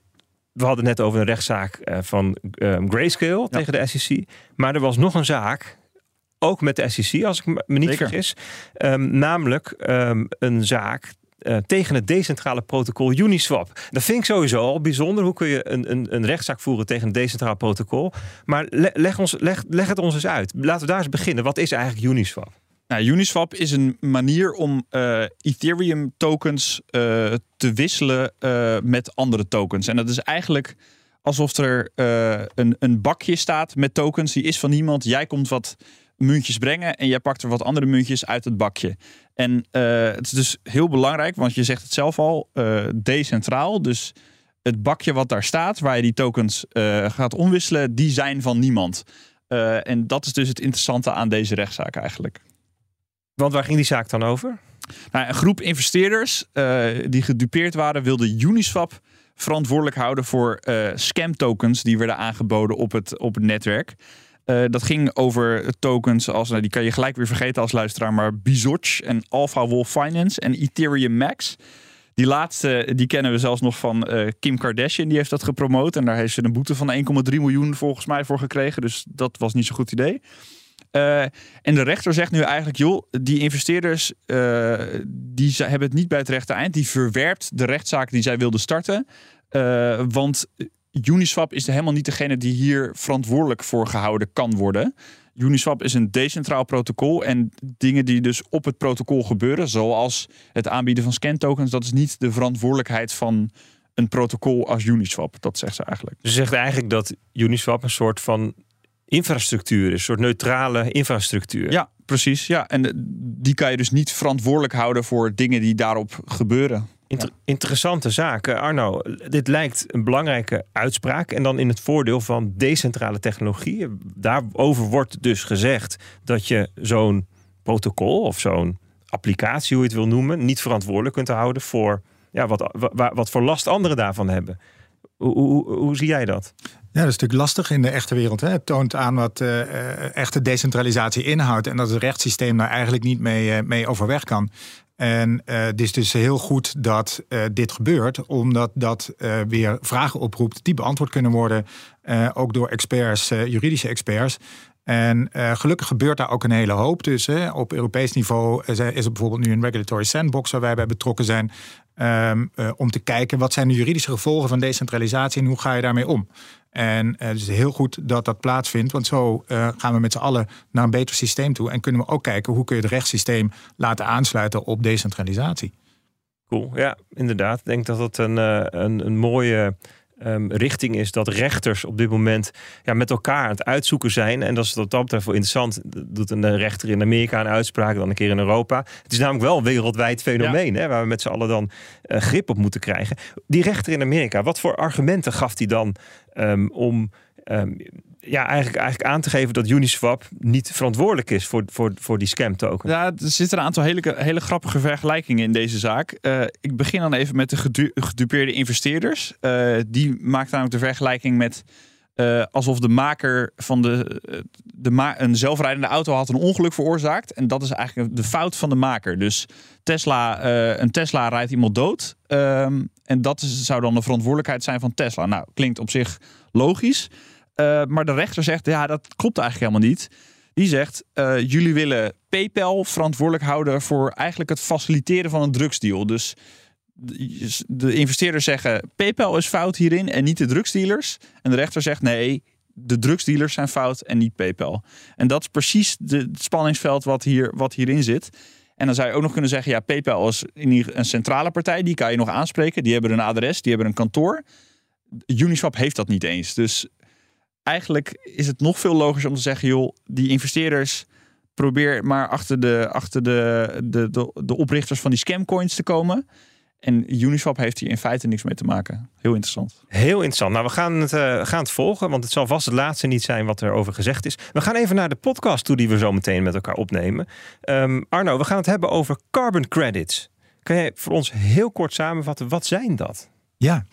we 0.57 0.65
hadden 0.65 0.85
net 0.85 1.01
over 1.01 1.21
een 1.21 1.27
rechtszaak 1.27 1.75
eh, 1.75 1.99
van 2.01 2.37
um, 2.59 2.91
Grayscale 2.91 3.49
tegen 3.49 3.73
de 3.73 3.87
SEC. 3.87 4.29
Maar 4.55 4.75
er 4.75 4.81
was 4.81 4.97
nog 4.97 5.15
een 5.15 5.25
zaak, 5.25 5.79
ook 6.39 6.61
met 6.61 6.77
de 6.77 6.89
SEC, 6.89 7.25
als 7.25 7.39
ik 7.39 7.47
me 7.47 7.79
niet 7.79 7.97
vergis. 7.97 8.37
Um, 8.79 9.19
namelijk 9.19 9.75
um, 9.87 10.27
een 10.39 10.65
zaak 10.65 11.13
uh, 11.39 11.57
tegen 11.57 11.95
het 11.95 12.07
decentrale 12.07 12.63
protocol 12.63 13.19
Uniswap. 13.19 13.81
Dat 13.91 14.03
vind 14.03 14.19
ik 14.19 14.25
sowieso 14.25 14.61
al 14.61 14.81
bijzonder. 14.81 15.25
Hoe 15.25 15.33
kun 15.33 15.47
je 15.47 15.71
een, 15.71 15.91
een, 15.91 16.15
een 16.15 16.27
rechtszaak 16.27 16.61
voeren 16.61 16.87
tegen 16.87 17.07
een 17.07 17.13
decentraal 17.13 17.57
protocol? 17.57 18.13
Maar 18.45 18.67
leg, 18.93 19.19
ons, 19.19 19.35
leg, 19.39 19.65
leg 19.69 19.89
het 19.89 19.99
ons 19.99 20.15
eens 20.15 20.27
uit. 20.27 20.53
Laten 20.57 20.81
we 20.81 20.87
daar 20.87 20.99
eens 20.99 21.09
beginnen. 21.09 21.45
Wat 21.45 21.59
is 21.59 21.73
eigenlijk 21.73 22.07
Uniswap? 22.07 22.53
Nou, 22.87 23.05
Uniswap 23.05 23.55
is 23.55 23.71
een 23.71 23.97
manier 24.01 24.53
om 24.53 24.87
uh, 24.91 25.23
Ethereum 25.41 26.13
tokens 26.17 26.81
uh, 26.91 27.35
te 27.57 27.73
wisselen 27.73 28.33
uh, 28.41 28.77
met 28.83 29.17
andere 29.17 29.49
tokens. 29.49 29.87
En 29.87 29.97
dat 29.97 30.09
is 30.09 30.19
eigenlijk 30.19 30.77
alsof 31.23 31.57
er 31.57 31.91
een, 32.55 32.77
een 32.79 33.01
bakje 33.01 33.37
staat 33.37 33.77
met 33.77 33.95
tokens. 33.95 34.33
Die 34.33 34.43
is 34.43 34.59
van 34.59 34.71
niemand. 34.71 35.05
Jij 35.05 35.27
komt 35.27 35.49
wat 35.49 35.77
muntjes 36.17 36.59
brengen 36.59 36.95
en 36.95 37.07
jij 37.07 37.21
pakt 37.21 37.43
er 37.43 37.49
wat 37.49 37.63
andere 37.63 37.87
muntjes 37.87 38.27
uit 38.27 38.45
het 38.45 38.57
bakje. 38.57 38.97
En 39.35 39.67
het 39.71 40.27
is 40.27 40.31
dus 40.31 40.57
heel 40.63 40.89
belangrijk, 40.89 41.37
want 41.37 41.55
je 41.55 41.65
zegt 41.65 41.83
het 41.83 41.93
zelf 41.93 42.19
al, 42.19 42.51
decentraal. 42.95 43.83
Dus 43.83 44.13
het 44.63 44.83
bakje 44.83 45.13
wat 45.13 45.29
daar 45.29 45.45
staat, 45.45 45.79
waar 45.79 45.97
je 45.97 46.03
die 46.03 46.13
tokens 46.13 46.65
gaat 47.07 47.35
omwisselen, 47.35 47.95
die 47.95 48.11
zijn 48.11 48.43
van 48.43 48.59
niemand. 48.59 49.03
en 49.83 50.07
dat 50.07 50.27
is 50.27 50.33
dus 50.33 50.49
het 50.49 50.61
interessante 50.61 51.13
aan 51.13 51.29
deze 51.29 51.55
rechtszaak 51.55 51.97
eigenlijk. 51.97 52.41
Want 53.37 53.53
waar 53.53 53.65
ging 53.65 53.77
die 53.77 53.87
zaak 53.87 54.09
dan 54.09 54.23
over? 54.23 54.59
Nou, 55.13 55.29
een 55.29 55.35
groep 55.35 55.61
investeerders 55.61 56.45
uh, 56.55 56.87
die 57.09 57.23
gedupeerd 57.23 57.75
waren, 57.75 58.03
wilde 58.03 58.37
Uniswap 58.39 59.01
verantwoordelijk 59.35 59.97
houden 59.97 60.25
voor 60.25 60.61
uh, 60.65 60.89
scam 60.95 61.37
tokens 61.37 61.83
die 61.83 61.99
werden 61.99 62.17
aangeboden 62.17 62.77
op 62.77 62.93
het, 62.93 63.19
op 63.19 63.35
het 63.35 63.45
netwerk. 63.45 63.95
Uh, 64.47 64.65
dat 64.71 64.83
ging 64.83 65.17
over 65.17 65.79
tokens 65.79 66.29
als, 66.29 66.49
nou, 66.49 66.61
die 66.61 66.71
kan 66.71 66.85
je 66.85 66.93
gelijk 66.93 67.17
weer 67.17 67.27
vergeten 67.27 67.63
als 67.63 67.73
luisteraar, 67.73 68.15
maar 68.15 68.39
Bizotch 68.39 69.01
en 69.01 69.25
Alpha 69.29 69.67
Wolf 69.67 69.91
Finance 69.91 70.41
en 70.41 70.55
Ethereum 70.55 71.17
Max. 71.17 71.57
Die 72.15 72.27
laatste, 72.27 72.93
die 72.95 73.07
kennen 73.07 73.33
we 73.33 73.39
zelfs 73.39 73.61
nog 73.61 73.79
van 73.79 74.09
Kim 74.39 74.59
Kardashian, 74.59 75.09
die 75.09 75.17
heeft 75.17 75.31
dat 75.31 75.43
gepromoot. 75.43 75.97
En 75.97 76.05
daar 76.05 76.17
heeft 76.17 76.35
ze 76.35 76.45
een 76.45 76.53
boete 76.53 76.75
van 76.75 76.93
1,3 77.33 77.37
miljoen 77.37 77.75
volgens 77.75 78.07
mij 78.07 78.25
voor 78.25 78.39
gekregen. 78.39 78.83
Dus 78.83 79.05
dat 79.09 79.39
was 79.39 79.55
niet 79.55 79.67
zo'n 79.67 79.77
goed 79.77 79.93
idee. 79.93 80.21
Uh, 80.97 81.23
en 81.63 81.75
de 81.75 81.83
rechter 81.83 82.15
zegt 82.15 82.33
nu 82.33 82.41
eigenlijk, 82.41 82.77
joh, 82.77 83.03
die 83.11 83.39
investeerders 83.39 84.13
uh, 84.27 84.81
die 85.09 85.55
hebben 85.57 85.89
het 85.89 85.93
niet 85.93 86.09
bij 86.09 86.19
het 86.19 86.29
rechte 86.29 86.53
eind. 86.53 86.75
Die 86.75 86.89
verwerpt 86.89 87.59
de 87.59 87.65
rechtszaak 87.65 88.11
die 88.11 88.23
zij 88.23 88.39
wilden 88.39 88.61
starten. 88.61 89.07
Uh, 89.51 90.03
want 90.09 90.47
Uniswap 91.05 91.53
is 91.53 91.67
helemaal 91.67 91.93
niet 91.93 92.05
degene 92.05 92.37
die 92.37 92.53
hier 92.53 92.91
verantwoordelijk 92.93 93.65
voor 93.65 93.87
gehouden 93.87 94.33
kan 94.33 94.57
worden. 94.57 94.95
Uniswap 95.35 95.83
is 95.83 95.95
een 95.95 96.11
decentraal 96.11 96.65
protocol 96.65 97.25
en 97.25 97.51
dingen 97.79 98.05
die 98.05 98.21
dus 98.21 98.43
op 98.49 98.65
het 98.65 98.79
protocol 98.79 99.23
gebeuren, 99.23 99.69
zoals 99.69 100.29
het 100.53 100.69
aanbieden 100.69 101.05
van 101.05 101.13
scantokens, 101.13 101.71
dat 101.71 101.85
is 101.85 101.93
niet 101.93 102.21
de 102.21 102.33
verantwoordelijkheid 102.33 103.13
van 103.13 103.51
een 103.95 104.09
protocol 104.09 104.69
als 104.69 104.85
Uniswap. 104.85 105.41
Dat 105.41 105.59
zegt 105.59 105.75
ze 105.75 105.85
eigenlijk. 105.85 106.19
Ze 106.23 106.31
zegt 106.31 106.53
eigenlijk 106.53 106.91
dat 106.91 107.15
Uniswap 107.33 107.83
een 107.83 107.91
soort 107.91 108.21
van 108.21 108.55
infrastructuur 109.09 109.87
is, 109.87 109.93
een 109.93 109.99
soort 109.99 110.21
neutrale 110.21 110.91
infrastructuur. 110.91 111.71
Ja, 111.71 111.89
precies. 112.05 112.47
Ja. 112.47 112.69
En 112.69 112.93
die 113.39 113.55
kan 113.55 113.71
je 113.71 113.77
dus 113.77 113.91
niet 113.91 114.13
verantwoordelijk 114.13 114.73
houden 114.73 115.05
voor 115.05 115.35
dingen 115.35 115.61
die 115.61 115.75
daarop 115.75 116.19
gebeuren. 116.25 116.89
Interessante 117.45 118.11
zaak. 118.11 118.49
Arno, 118.49 119.01
dit 119.29 119.49
lijkt 119.49 119.85
een 119.87 120.05
belangrijke 120.05 120.65
uitspraak. 120.73 121.33
En 121.33 121.43
dan 121.43 121.59
in 121.59 121.69
het 121.69 121.81
voordeel 121.81 122.21
van 122.21 122.53
decentrale 122.57 123.19
technologie. 123.19 123.87
Daarover 124.15 124.85
wordt 124.85 125.23
dus 125.23 125.45
gezegd 125.45 125.97
dat 126.25 126.49
je 126.49 126.69
zo'n 126.75 127.27
protocol 127.63 128.23
of 128.23 128.41
zo'n 128.41 128.79
applicatie, 129.07 129.77
hoe 129.77 129.85
je 129.85 129.91
het 129.91 129.99
wil 129.99 130.09
noemen, 130.09 130.45
niet 130.45 130.61
verantwoordelijk 130.61 131.15
kunt 131.15 131.29
houden 131.29 131.63
voor 131.63 132.03
ja, 132.31 132.47
wat, 132.47 132.71
wat, 132.73 133.11
wat 133.15 133.31
voor 133.31 133.43
last 133.43 133.67
anderen 133.67 133.97
daarvan 133.97 134.29
hebben. 134.29 134.59
Hoe, 135.17 135.39
hoe, 135.39 135.75
hoe, 135.75 135.97
zie 135.97 136.07
jij 136.07 136.25
dat? 136.25 136.55
Ja, 136.97 137.03
dat 137.03 137.11
is 137.11 137.19
natuurlijk 137.19 137.49
lastig 137.49 137.71
in 137.71 137.83
de 137.83 137.89
echte 137.89 138.15
wereld. 138.15 138.41
Hè. 138.41 138.49
Het 138.49 138.67
toont 138.67 138.95
aan 138.95 139.15
wat 139.15 139.41
uh, 139.41 140.17
echte 140.17 140.43
decentralisatie 140.43 141.23
inhoudt. 141.23 141.67
En 141.67 141.77
dat 141.77 141.91
het 141.91 142.03
rechtssysteem 142.03 142.57
daar 142.57 142.69
eigenlijk 142.69 143.03
niet 143.03 143.21
mee, 143.21 143.49
uh, 143.49 143.59
mee 143.65 143.87
overweg 143.87 144.25
kan. 144.25 144.51
En 144.97 145.31
uh, 145.31 145.65
het 145.65 145.81
is 145.81 145.93
dus 145.93 146.13
heel 146.13 146.39
goed 146.39 146.83
dat 146.83 147.23
dit 147.53 147.73
gebeurt, 147.73 148.27
omdat 148.27 148.71
dat 148.75 149.15
weer 149.49 149.79
vragen 149.81 150.21
oproept 150.21 150.65
die 150.65 150.75
beantwoord 150.75 151.11
kunnen 151.11 151.31
worden, 151.31 151.67
ook 152.33 152.53
door 152.53 152.69
experts, 152.69 153.29
juridische 153.29 153.89
experts. 153.89 154.37
En 154.85 155.31
gelukkig 155.33 155.87
gebeurt 155.87 156.17
daar 156.17 156.31
ook 156.31 156.45
een 156.45 156.51
hele 156.51 156.73
hoop. 156.73 157.03
Dus 157.03 157.29
op 157.53 157.73
Europees 157.73 158.13
niveau 158.13 158.63
is 158.67 158.79
er 158.79 158.93
bijvoorbeeld 159.13 159.47
nu 159.47 159.53
een 159.53 159.63
regulatory 159.63 160.05
sandbox 160.05 160.51
waar 160.51 160.61
wij 160.61 160.75
bij 160.75 160.87
betrokken 160.87 161.25
zijn. 161.25 161.51
Um, 162.01 162.51
om 162.77 162.91
te 162.91 162.99
kijken 162.99 163.39
wat 163.39 163.53
zijn 163.53 163.69
de 163.69 163.75
juridische 163.75 164.11
gevolgen 164.11 164.49
van 164.49 164.59
decentralisatie 164.59 165.43
en 165.43 165.49
hoe 165.49 165.61
ga 165.61 165.75
je 165.75 165.83
daarmee 165.83 166.07
om. 166.07 166.29
En 166.77 167.15
het 167.19 167.37
is 167.37 167.49
heel 167.49 167.73
goed 167.73 168.09
dat 168.09 168.25
dat 168.25 168.41
plaatsvindt, 168.41 168.93
want 168.93 169.07
zo 169.07 169.45
uh, 169.49 169.69
gaan 169.77 169.95
we 169.95 170.01
met 170.01 170.13
z'n 170.13 170.19
allen 170.19 170.47
naar 170.71 170.85
een 170.85 170.91
beter 170.91 171.15
systeem 171.15 171.53
toe. 171.53 171.71
En 171.71 171.81
kunnen 171.81 172.01
we 172.01 172.09
ook 172.09 172.23
kijken 172.23 172.53
hoe 172.53 172.65
kun 172.65 172.77
je 172.77 172.83
het 172.83 172.91
rechtssysteem 172.91 173.51
laten 173.77 174.07
aansluiten 174.07 174.65
op 174.65 174.83
decentralisatie. 174.83 175.75
Cool, 176.49 176.71
ja, 176.75 176.99
inderdaad. 177.09 177.59
Ik 177.59 177.65
denk 177.65 177.87
dat 177.87 177.99
dat 177.99 178.19
een, 178.19 178.37
een, 178.37 179.07
een 179.07 179.19
mooie 179.19 179.77
um, 180.25 180.53
richting 180.53 180.97
is 180.97 181.11
dat 181.11 181.29
rechters 181.29 181.85
op 181.85 181.99
dit 181.99 182.11
moment 182.11 182.51
ja, 182.83 182.95
met 182.95 183.11
elkaar 183.11 183.45
aan 183.45 183.51
het 183.51 183.65
uitzoeken 183.65 184.11
zijn. 184.11 184.43
En 184.43 184.55
dat 184.55 184.65
is 184.65 184.75
wat 184.75 184.91
dat 184.91 185.03
betreft 185.03 185.25
wel 185.25 185.35
interessant. 185.35 185.81
Doet 186.15 186.31
een 186.31 186.57
rechter 186.57 186.91
in 186.91 187.03
Amerika 187.03 187.41
een 187.41 187.47
uitspraak, 187.47 187.97
dan 187.97 188.09
een 188.09 188.15
keer 188.15 188.31
in 188.31 188.39
Europa. 188.39 188.85
Het 189.03 189.13
is 189.13 189.19
namelijk 189.19 189.45
wel 189.45 189.59
een 189.59 189.65
wereldwijd 189.65 190.23
fenomeen 190.23 190.75
hè, 190.75 190.89
waar 190.89 191.03
we 191.03 191.09
met 191.09 191.21
z'n 191.21 191.29
allen 191.29 191.49
dan 191.49 191.71
uh, 192.07 192.19
grip 192.19 192.51
op 192.51 192.57
moeten 192.57 192.81
krijgen. 192.81 193.17
Die 193.47 193.63
rechter 193.63 193.93
in 193.93 194.01
Amerika, 194.01 194.43
wat 194.43 194.61
voor 194.61 194.77
argumenten 194.77 195.33
gaf 195.33 195.59
hij 195.59 195.67
dan 195.67 195.95
um, 196.35 196.71
om 196.71 197.11
um, 197.45 197.77
ja, 198.27 198.47
eigenlijk, 198.47 198.77
eigenlijk 198.77 199.11
aan 199.11 199.21
te 199.21 199.31
geven 199.31 199.55
dat 199.55 199.69
Uniswap 199.69 200.29
niet 200.39 200.71
verantwoordelijk 200.73 201.31
is 201.31 201.47
voor, 201.47 201.63
voor, 201.67 201.93
voor 201.95 202.19
die 202.19 202.29
scam 202.29 202.57
token. 202.57 202.91
Ja, 202.91 203.05
er 203.07 203.13
zitten 203.17 203.59
een 203.59 203.65
aantal 203.65 203.83
hele, 203.83 204.15
hele 204.17 204.41
grappige 204.41 204.81
vergelijkingen 204.81 205.45
in 205.45 205.53
deze 205.53 205.79
zaak. 205.79 206.19
Uh, 206.23 206.43
ik 206.61 206.77
begin 206.77 207.01
dan 207.01 207.13
even 207.13 207.37
met 207.37 207.51
de 207.51 207.57
gedu 207.57 207.91
gedupeerde 207.95 208.53
investeerders. 208.53 209.33
Uh, 209.41 209.77
die 209.87 210.17
maakt 210.21 210.51
namelijk 210.51 210.81
de 210.81 210.87
vergelijking 210.87 211.37
met 211.37 211.65
uh, 212.17 212.43
alsof 212.51 212.79
de 212.79 212.89
maker 212.89 213.53
van 213.57 213.83
de, 213.83 214.21
de 214.65 214.91
ma 214.91 215.21
een 215.21 215.37
zelfrijdende 215.37 215.87
auto 215.87 216.15
had 216.15 216.29
een 216.29 216.35
ongeluk 216.35 216.73
veroorzaakt. 216.73 217.33
En 217.33 217.47
dat 217.47 217.63
is 217.63 217.71
eigenlijk 217.71 218.17
de 218.17 218.25
fout 218.25 218.57
van 218.57 218.69
de 218.69 218.75
maker. 218.75 219.19
Dus 219.19 219.47
Tesla, 219.83 220.45
een 220.81 220.91
Tesla 220.91 221.29
rijdt 221.29 221.51
iemand 221.51 221.75
dood. 221.75 222.17
Um, 222.27 222.91
en 223.05 223.23
dat 223.23 223.41
zou 223.41 223.81
dan 223.81 223.95
de 223.95 224.03
verantwoordelijkheid 224.03 224.63
zijn 224.63 224.81
van 224.81 224.95
Tesla. 224.95 225.27
Nou, 225.27 225.45
klinkt 225.55 225.79
op 225.79 225.91
zich 225.91 226.21
logisch. 226.53 227.09
Uh, 227.57 227.85
maar 227.85 228.05
de 228.05 228.15
rechter 228.15 228.43
zegt, 228.43 228.67
ja, 228.67 228.87
dat 228.87 229.15
klopt 229.17 229.39
eigenlijk 229.39 229.71
helemaal 229.71 229.91
niet. 229.91 230.09
Die 230.55 230.69
zegt, 230.69 231.05
uh, 231.15 231.39
jullie 231.51 231.75
willen 231.75 232.13
PayPal 232.29 232.85
verantwoordelijk 232.85 233.45
houden 233.45 233.83
voor 233.83 234.11
eigenlijk 234.11 234.51
het 234.51 234.61
faciliteren 234.61 235.31
van 235.31 235.43
een 235.43 235.53
drugsdeal. 235.53 236.07
Dus 236.07 236.35
de 237.67 237.95
investeerders 237.95 238.45
zeggen, 238.45 238.91
PayPal 238.97 239.37
is 239.37 239.47
fout 239.47 239.77
hierin 239.77 240.09
en 240.09 240.25
niet 240.25 240.37
de 240.39 240.47
drugsdealers. 240.47 241.17
En 241.43 241.51
de 241.51 241.57
rechter 241.57 241.83
zegt, 241.83 242.03
nee, 242.03 242.43
de 242.73 242.99
drugsdealers 242.99 243.53
zijn 243.53 243.69
fout 243.69 244.01
en 244.01 244.19
niet 244.19 244.35
PayPal. 244.35 244.85
En 245.17 245.27
dat 245.27 245.41
is 245.41 245.49
precies 245.49 245.97
de, 245.99 246.17
het 246.17 246.43
spanningsveld 246.43 247.05
wat, 247.05 247.23
hier, 247.23 247.53
wat 247.55 247.75
hierin 247.75 248.03
zit. 248.03 248.29
En 248.77 248.87
dan 248.87 248.95
zou 248.95 249.09
je 249.09 249.15
ook 249.15 249.23
nog 249.23 249.33
kunnen 249.33 249.51
zeggen, 249.51 249.73
ja, 249.73 249.81
PayPal 249.81 250.29
is 250.29 250.45
een 250.55 251.05
centrale 251.05 251.51
partij, 251.51 251.83
die 251.83 251.95
kan 251.95 252.11
je 252.11 252.17
nog 252.17 252.29
aanspreken. 252.29 252.83
Die 252.83 252.93
hebben 252.93 253.11
een 253.11 253.21
adres, 253.21 253.63
die 253.63 253.73
hebben 253.73 253.91
een 253.91 253.97
kantoor. 253.97 254.43
Uniswap 255.27 255.77
heeft 255.77 255.97
dat 255.97 256.09
niet 256.09 256.25
eens. 256.25 256.55
Dus 256.55 256.87
eigenlijk 257.67 258.19
is 258.23 258.47
het 258.47 258.61
nog 258.61 258.79
veel 258.79 258.95
logischer 258.95 259.31
om 259.31 259.37
te 259.37 259.43
zeggen, 259.43 259.69
joh, 259.69 259.97
die 260.05 260.29
investeerders 260.29 261.07
probeer 261.55 262.05
maar 262.05 262.29
achter 262.29 262.61
de, 262.61 262.89
achter 262.93 263.23
de, 263.23 263.81
de, 263.85 264.31
de, 264.45 264.57
oprichters 264.57 265.01
van 265.01 265.11
die 265.11 265.19
scamcoins 265.19 265.75
te 265.75 265.83
komen. 265.83 266.29
En 266.81 267.15
Uniswap 267.15 267.57
heeft 267.57 267.79
hier 267.79 267.91
in 267.91 267.99
feite 267.99 268.27
niks 268.27 268.43
mee 268.43 268.55
te 268.55 268.65
maken. 268.65 269.11
Heel 269.21 269.33
interessant. 269.33 269.83
Heel 269.89 270.17
interessant. 270.17 270.53
Nou, 270.53 270.65
we 270.65 270.71
gaan 270.71 270.93
het, 270.93 271.13
uh, 271.13 271.47
gaan 271.47 271.59
het 271.59 271.71
volgen, 271.71 272.11
want 272.11 272.25
het 272.25 272.33
zal 272.33 272.47
vast 272.47 272.67
het 272.67 272.75
laatste 272.75 273.07
niet 273.07 273.23
zijn 273.23 273.47
wat 273.47 273.61
er 273.61 273.73
over 273.73 273.93
gezegd 273.93 274.27
is. 274.27 274.39
We 274.53 274.61
gaan 274.61 274.77
even 274.77 274.97
naar 274.97 275.09
de 275.09 275.15
podcast 275.15 275.65
toe 275.65 275.77
die 275.77 275.89
we 275.89 275.99
zo 275.99 276.13
meteen 276.13 276.43
met 276.43 276.55
elkaar 276.55 276.75
opnemen. 276.75 277.27
Um, 277.69 278.07
Arno, 278.09 278.39
we 278.39 278.45
gaan 278.45 278.57
het 278.57 278.67
hebben 278.67 278.91
over 278.91 279.19
carbon 279.31 279.69
credits. 279.69 280.31
Kan 280.63 280.77
jij 280.77 280.91
voor 280.95 281.13
ons 281.13 281.33
heel 281.33 281.71
kort 281.71 281.93
samenvatten, 281.93 282.49
wat 282.49 282.67
zijn 282.67 282.97
dat? 282.97 283.31
Ja, 283.59 283.85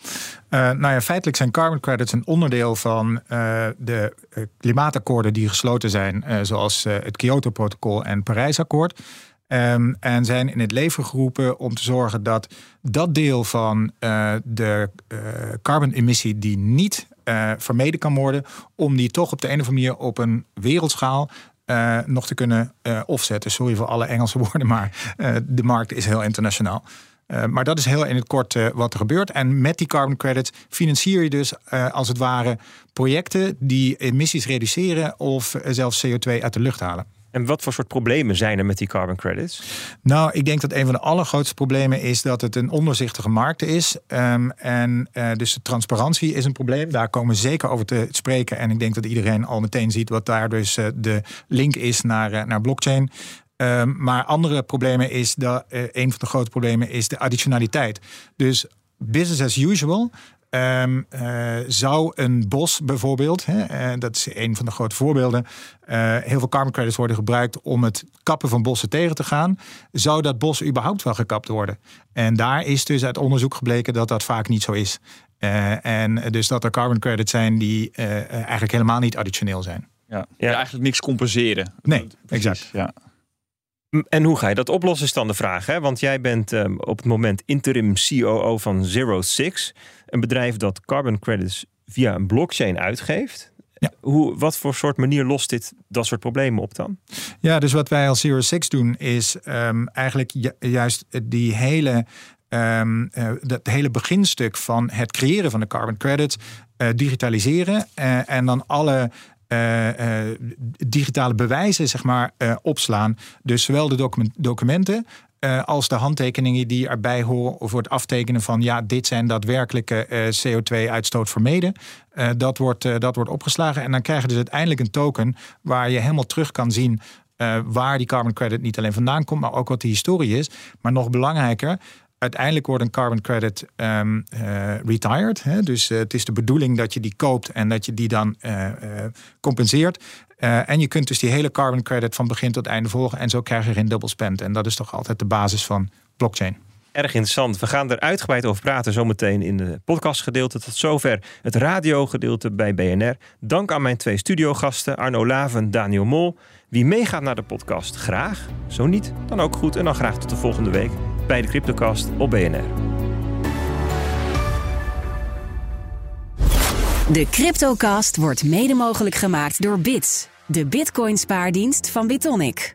uh, 0.50 0.60
nou 0.60 0.92
ja, 0.92 1.00
feitelijk 1.00 1.36
zijn 1.36 1.50
carbon 1.50 1.80
credits 1.80 2.12
een 2.12 2.26
onderdeel 2.26 2.74
van 2.74 3.20
uh, 3.28 3.66
de 3.76 4.14
klimaatakkoorden 4.58 5.32
die 5.32 5.48
gesloten 5.48 5.90
zijn, 5.90 6.24
uh, 6.28 6.38
zoals 6.42 6.84
het 6.84 7.16
Kyoto-protocol 7.16 8.04
en 8.04 8.22
Parijsakkoord. 8.22 9.00
Um, 9.46 9.96
en 10.00 10.24
zijn 10.24 10.48
in 10.48 10.60
het 10.60 10.72
leven 10.72 11.04
geroepen 11.04 11.58
om 11.58 11.74
te 11.74 11.82
zorgen 11.82 12.22
dat 12.22 12.54
dat 12.82 13.14
deel 13.14 13.44
van 13.44 13.92
de 14.44 14.90
carbon-emissie 15.62 16.38
die 16.38 16.58
niet 16.58 17.06
vermeden 17.58 18.00
kan 18.00 18.14
worden, 18.14 18.44
om 18.74 18.96
die 18.96 19.10
toch 19.10 19.32
op 19.32 19.40
de 19.40 19.48
een 19.48 19.60
of 19.60 19.68
andere 19.68 19.88
manier 19.88 20.06
op 20.06 20.18
een 20.18 20.44
wereldschaal 20.54 21.30
nog 22.06 22.26
te 22.26 22.34
kunnen 22.34 22.74
offsetten. 23.06 23.50
Sorry 23.50 23.74
voor 23.74 23.86
alle 23.86 24.04
Engelse 24.04 24.38
woorden, 24.48 24.66
maar 24.66 25.14
de 25.42 25.62
markt 25.62 25.92
is 25.92 26.06
heel 26.06 26.22
internationaal. 26.22 26.84
Uh, 27.26 27.44
maar 27.44 27.64
dat 27.64 27.78
is 27.78 27.84
heel 27.84 28.04
in 28.04 28.16
het 28.16 28.26
kort 28.26 28.54
uh, 28.54 28.66
wat 28.74 28.92
er 28.92 28.98
gebeurt. 28.98 29.30
En 29.30 29.60
met 29.60 29.78
die 29.78 29.86
carbon 29.86 30.16
credits 30.16 30.52
financier 30.68 31.22
je 31.22 31.30
dus 31.30 31.52
uh, 31.72 31.90
als 31.90 32.08
het 32.08 32.18
ware 32.18 32.58
projecten 32.92 33.56
die 33.58 33.96
emissies 33.96 34.46
reduceren 34.46 35.20
of 35.20 35.56
zelfs 35.64 36.06
CO2 36.06 36.42
uit 36.42 36.52
de 36.52 36.60
lucht 36.60 36.80
halen. 36.80 37.06
En 37.34 37.44
wat 37.44 37.62
voor 37.62 37.72
soort 37.72 37.88
problemen 37.88 38.36
zijn 38.36 38.58
er 38.58 38.66
met 38.66 38.78
die 38.78 38.86
carbon 38.86 39.16
credits? 39.16 39.62
Nou, 40.02 40.30
ik 40.32 40.44
denk 40.44 40.60
dat 40.60 40.72
een 40.72 40.84
van 40.84 40.94
de 40.94 41.00
allergrootste 41.00 41.54
problemen 41.54 42.00
is 42.00 42.22
dat 42.22 42.40
het 42.40 42.56
een 42.56 42.70
ondoorzichtige 42.70 43.28
markt 43.28 43.62
is. 43.62 43.96
Um, 44.08 44.50
en 44.50 45.08
uh, 45.12 45.32
dus 45.32 45.54
de 45.54 45.62
transparantie 45.62 46.34
is 46.34 46.44
een 46.44 46.52
probleem. 46.52 46.90
Daar 46.90 47.08
komen 47.08 47.34
we 47.34 47.40
zeker 47.40 47.68
over 47.68 47.84
te 47.84 48.08
spreken. 48.10 48.58
En 48.58 48.70
ik 48.70 48.78
denk 48.78 48.94
dat 48.94 49.06
iedereen 49.06 49.44
al 49.44 49.60
meteen 49.60 49.90
ziet 49.90 50.08
wat 50.08 50.26
daar 50.26 50.48
dus 50.48 50.78
uh, 50.78 50.86
de 50.94 51.22
link 51.48 51.76
is 51.76 52.00
naar, 52.00 52.32
uh, 52.32 52.44
naar 52.44 52.60
blockchain. 52.60 53.10
Um, 53.56 54.02
maar 54.02 54.24
andere 54.24 54.62
problemen 54.62 55.10
is 55.10 55.34
dat 55.34 55.64
uh, 55.68 55.82
een 55.92 56.10
van 56.10 56.18
de 56.18 56.26
grote 56.26 56.50
problemen 56.50 56.90
is 56.90 57.08
de 57.08 57.18
additionaliteit. 57.18 58.00
Dus 58.36 58.66
business 58.98 59.42
as 59.42 59.56
usual. 59.56 60.10
Um, 60.50 61.06
uh, 61.10 61.56
zou 61.66 62.12
een 62.14 62.48
bos 62.48 62.80
bijvoorbeeld, 62.84 63.46
hè, 63.46 63.92
uh, 63.92 63.98
dat 63.98 64.16
is 64.16 64.28
een 64.34 64.56
van 64.56 64.64
de 64.64 64.70
grote 64.70 64.94
voorbeelden, 64.94 65.44
uh, 65.88 66.16
heel 66.18 66.38
veel 66.38 66.48
carbon 66.48 66.72
credits 66.72 66.96
worden 66.96 67.16
gebruikt 67.16 67.60
om 67.60 67.84
het 67.84 68.04
kappen 68.22 68.48
van 68.48 68.62
bossen 68.62 68.88
tegen 68.88 69.14
te 69.14 69.24
gaan. 69.24 69.58
Zou 69.92 70.22
dat 70.22 70.38
bos 70.38 70.62
überhaupt 70.62 71.02
wel 71.02 71.14
gekapt 71.14 71.48
worden? 71.48 71.78
En 72.12 72.34
daar 72.34 72.64
is 72.64 72.84
dus 72.84 73.04
uit 73.04 73.18
onderzoek 73.18 73.54
gebleken 73.54 73.92
dat 73.92 74.08
dat 74.08 74.22
vaak 74.22 74.48
niet 74.48 74.62
zo 74.62 74.72
is. 74.72 74.98
en 75.82 76.14
dus 76.30 76.48
dat 76.48 76.64
er 76.64 76.70
carbon 76.70 76.98
credits 76.98 77.30
zijn 77.30 77.58
die 77.58 77.90
eigenlijk 77.90 78.72
helemaal 78.72 79.00
niet 79.00 79.16
additioneel 79.16 79.62
zijn. 79.62 79.88
Ja, 80.08 80.26
ja. 80.36 80.52
eigenlijk 80.52 80.84
niks 80.84 81.00
compenseren. 81.00 81.74
Nee, 81.82 82.06
exact. 82.28 82.70
Ja. 82.72 82.92
En 84.08 84.24
hoe 84.24 84.38
ga 84.38 84.48
je 84.48 84.54
dat 84.54 84.68
oplossen 84.68 85.06
is 85.06 85.12
dan 85.12 85.26
de 85.26 85.34
vraag. 85.34 85.66
Hè? 85.66 85.80
Want 85.80 86.00
jij 86.00 86.20
bent 86.20 86.52
um, 86.52 86.80
op 86.80 86.96
het 86.96 87.06
moment 87.06 87.42
interim 87.46 87.92
COO 88.08 88.58
van 88.58 88.84
Zero 88.84 89.22
Six. 89.22 89.74
Een 90.06 90.20
bedrijf 90.20 90.56
dat 90.56 90.80
carbon 90.80 91.18
credits 91.18 91.64
via 91.86 92.14
een 92.14 92.26
blockchain 92.26 92.78
uitgeeft. 92.78 93.52
Ja. 93.74 93.90
Hoe, 94.00 94.38
wat 94.38 94.58
voor 94.58 94.74
soort 94.74 94.96
manier 94.96 95.24
lost 95.24 95.50
dit 95.50 95.72
dat 95.88 96.06
soort 96.06 96.20
problemen 96.20 96.62
op 96.62 96.74
dan? 96.74 96.98
Ja, 97.40 97.58
dus 97.58 97.72
wat 97.72 97.88
wij 97.88 98.08
als 98.08 98.20
Zero 98.20 98.40
Six 98.40 98.68
doen 98.68 98.94
is 98.94 99.36
um, 99.44 99.88
eigenlijk 99.88 100.30
ju 100.30 100.52
juist 100.58 101.04
die 101.22 101.54
hele 101.54 102.06
um, 102.48 103.10
uh, 103.18 103.30
dat 103.40 103.66
hele 103.66 103.90
beginstuk 103.90 104.56
van 104.56 104.90
het 104.90 105.12
creëren 105.12 105.50
van 105.50 105.60
de 105.60 105.66
carbon 105.66 105.96
credits 105.96 106.36
uh, 106.78 106.88
digitaliseren 106.94 107.86
uh, 107.98 108.30
en 108.30 108.46
dan 108.46 108.66
alle 108.66 109.10
uh, 109.54 110.28
uh, 110.28 110.36
digitale 110.86 111.34
bewijzen 111.34 111.88
zeg 111.88 112.02
maar, 112.02 112.30
uh, 112.38 112.56
opslaan. 112.62 113.18
Dus 113.42 113.62
zowel 113.62 113.88
de 113.88 113.96
document 113.96 114.32
documenten 114.36 115.06
als 115.64 115.88
de 115.88 115.94
handtekeningen 115.94 116.68
die 116.68 116.88
erbij 116.88 117.22
horen 117.22 117.68
voor 117.68 117.78
het 117.78 117.88
aftekenen 117.88 118.40
van 118.40 118.60
ja, 118.60 118.82
dit 118.82 119.06
zijn 119.06 119.26
daadwerkelijke 119.26 120.06
CO2-uitstoot 120.46 121.30
vermeden. 121.30 121.72
dat, 122.36 122.58
wordt, 122.58 123.00
dat 123.00 123.14
wordt 123.14 123.30
opgeslagen 123.30 123.82
en 123.82 123.90
dan 123.90 124.02
krijg 124.02 124.20
je 124.22 124.28
dus 124.28 124.36
uiteindelijk 124.36 124.80
een 124.80 124.90
token 124.90 125.36
waar 125.60 125.90
je 125.90 125.98
helemaal 125.98 126.26
terug 126.26 126.50
kan 126.50 126.70
zien 126.70 127.00
waar 127.64 127.98
die 127.98 128.06
carbon 128.06 128.32
credit 128.32 128.62
niet 128.62 128.78
alleen 128.78 128.92
vandaan 128.92 129.24
komt, 129.24 129.40
maar 129.40 129.52
ook 129.52 129.68
wat 129.68 129.80
de 129.80 129.88
historie 129.88 130.38
is. 130.38 130.50
Maar 130.80 130.92
nog 130.92 131.10
belangrijker, 131.10 131.78
uiteindelijk 132.24 132.66
wordt 132.66 132.82
een 132.82 132.90
carbon 132.90 133.20
credit 133.20 133.66
um, 133.76 134.24
uh, 134.34 134.80
retired. 134.84 135.42
Hè? 135.42 135.62
Dus 135.62 135.90
uh, 135.90 135.98
het 135.98 136.14
is 136.14 136.24
de 136.24 136.32
bedoeling 136.32 136.76
dat 136.76 136.94
je 136.94 137.00
die 137.00 137.14
koopt 137.16 137.48
en 137.48 137.68
dat 137.68 137.86
je 137.86 137.94
die 137.94 138.08
dan 138.08 138.36
uh, 138.40 138.70
compenseert. 139.40 140.04
en 140.38 140.80
je 140.80 140.88
kunt 140.88 141.08
dus 141.08 141.18
die 141.18 141.30
hele 141.30 141.50
carbon 141.50 141.82
credit 141.82 142.14
van 142.14 142.26
begin 142.26 142.52
tot 142.52 142.66
einde 142.66 142.88
volgen. 142.88 143.18
En 143.18 143.28
zo 143.28 143.42
krijg 143.42 143.66
je 143.66 143.72
geen 143.72 143.88
dubbel 143.88 144.08
spend. 144.08 144.40
En 144.40 144.52
dat 144.52 144.66
is 144.66 144.74
toch 144.74 144.94
altijd 144.94 145.18
de 145.18 145.24
basis 145.24 145.64
van 145.64 145.88
blockchain. 146.16 146.56
Erg 146.94 147.14
interessant. 147.14 147.58
We 147.58 147.66
gaan 147.66 147.90
er 147.90 148.00
uitgebreid 148.00 148.46
over 148.46 148.62
praten 148.62 148.92
zometeen 148.92 149.42
in 149.42 149.56
de 149.56 149.80
podcastgedeelte. 149.84 150.60
Tot 150.60 150.74
zover 150.74 151.22
het 151.42 151.54
radiogedeelte 151.54 152.52
bij 152.52 152.74
BNR. 152.74 153.16
Dank 153.40 153.72
aan 153.72 153.82
mijn 153.82 153.96
twee 153.96 154.16
studiogasten 154.16 154.96
Arno 154.96 155.26
Laven, 155.26 155.70
Daniel 155.70 156.04
Mol. 156.04 156.36
Wie 156.68 156.84
meegaat 156.84 157.22
naar 157.22 157.34
de 157.34 157.42
podcast, 157.42 157.96
graag. 157.96 158.46
Zo 158.68 158.86
niet, 158.86 159.12
dan 159.26 159.40
ook 159.40 159.56
goed. 159.56 159.76
En 159.76 159.84
dan 159.84 159.94
graag 159.94 160.18
tot 160.18 160.30
de 160.30 160.36
volgende 160.36 160.70
week 160.70 160.90
bij 161.26 161.42
de 161.42 161.48
Cryptocast 161.48 162.08
op 162.18 162.30
BNR. 162.30 162.64
De 167.12 167.26
Cryptocast 167.30 168.16
wordt 168.16 168.44
mede 168.44 168.74
mogelijk 168.74 169.14
gemaakt 169.14 169.62
door 169.62 169.78
Bits. 169.78 170.28
de 170.46 170.66
Bitcoin 170.66 171.16
spaardienst 171.16 171.90
van 171.90 172.06
Bitonic. 172.06 172.74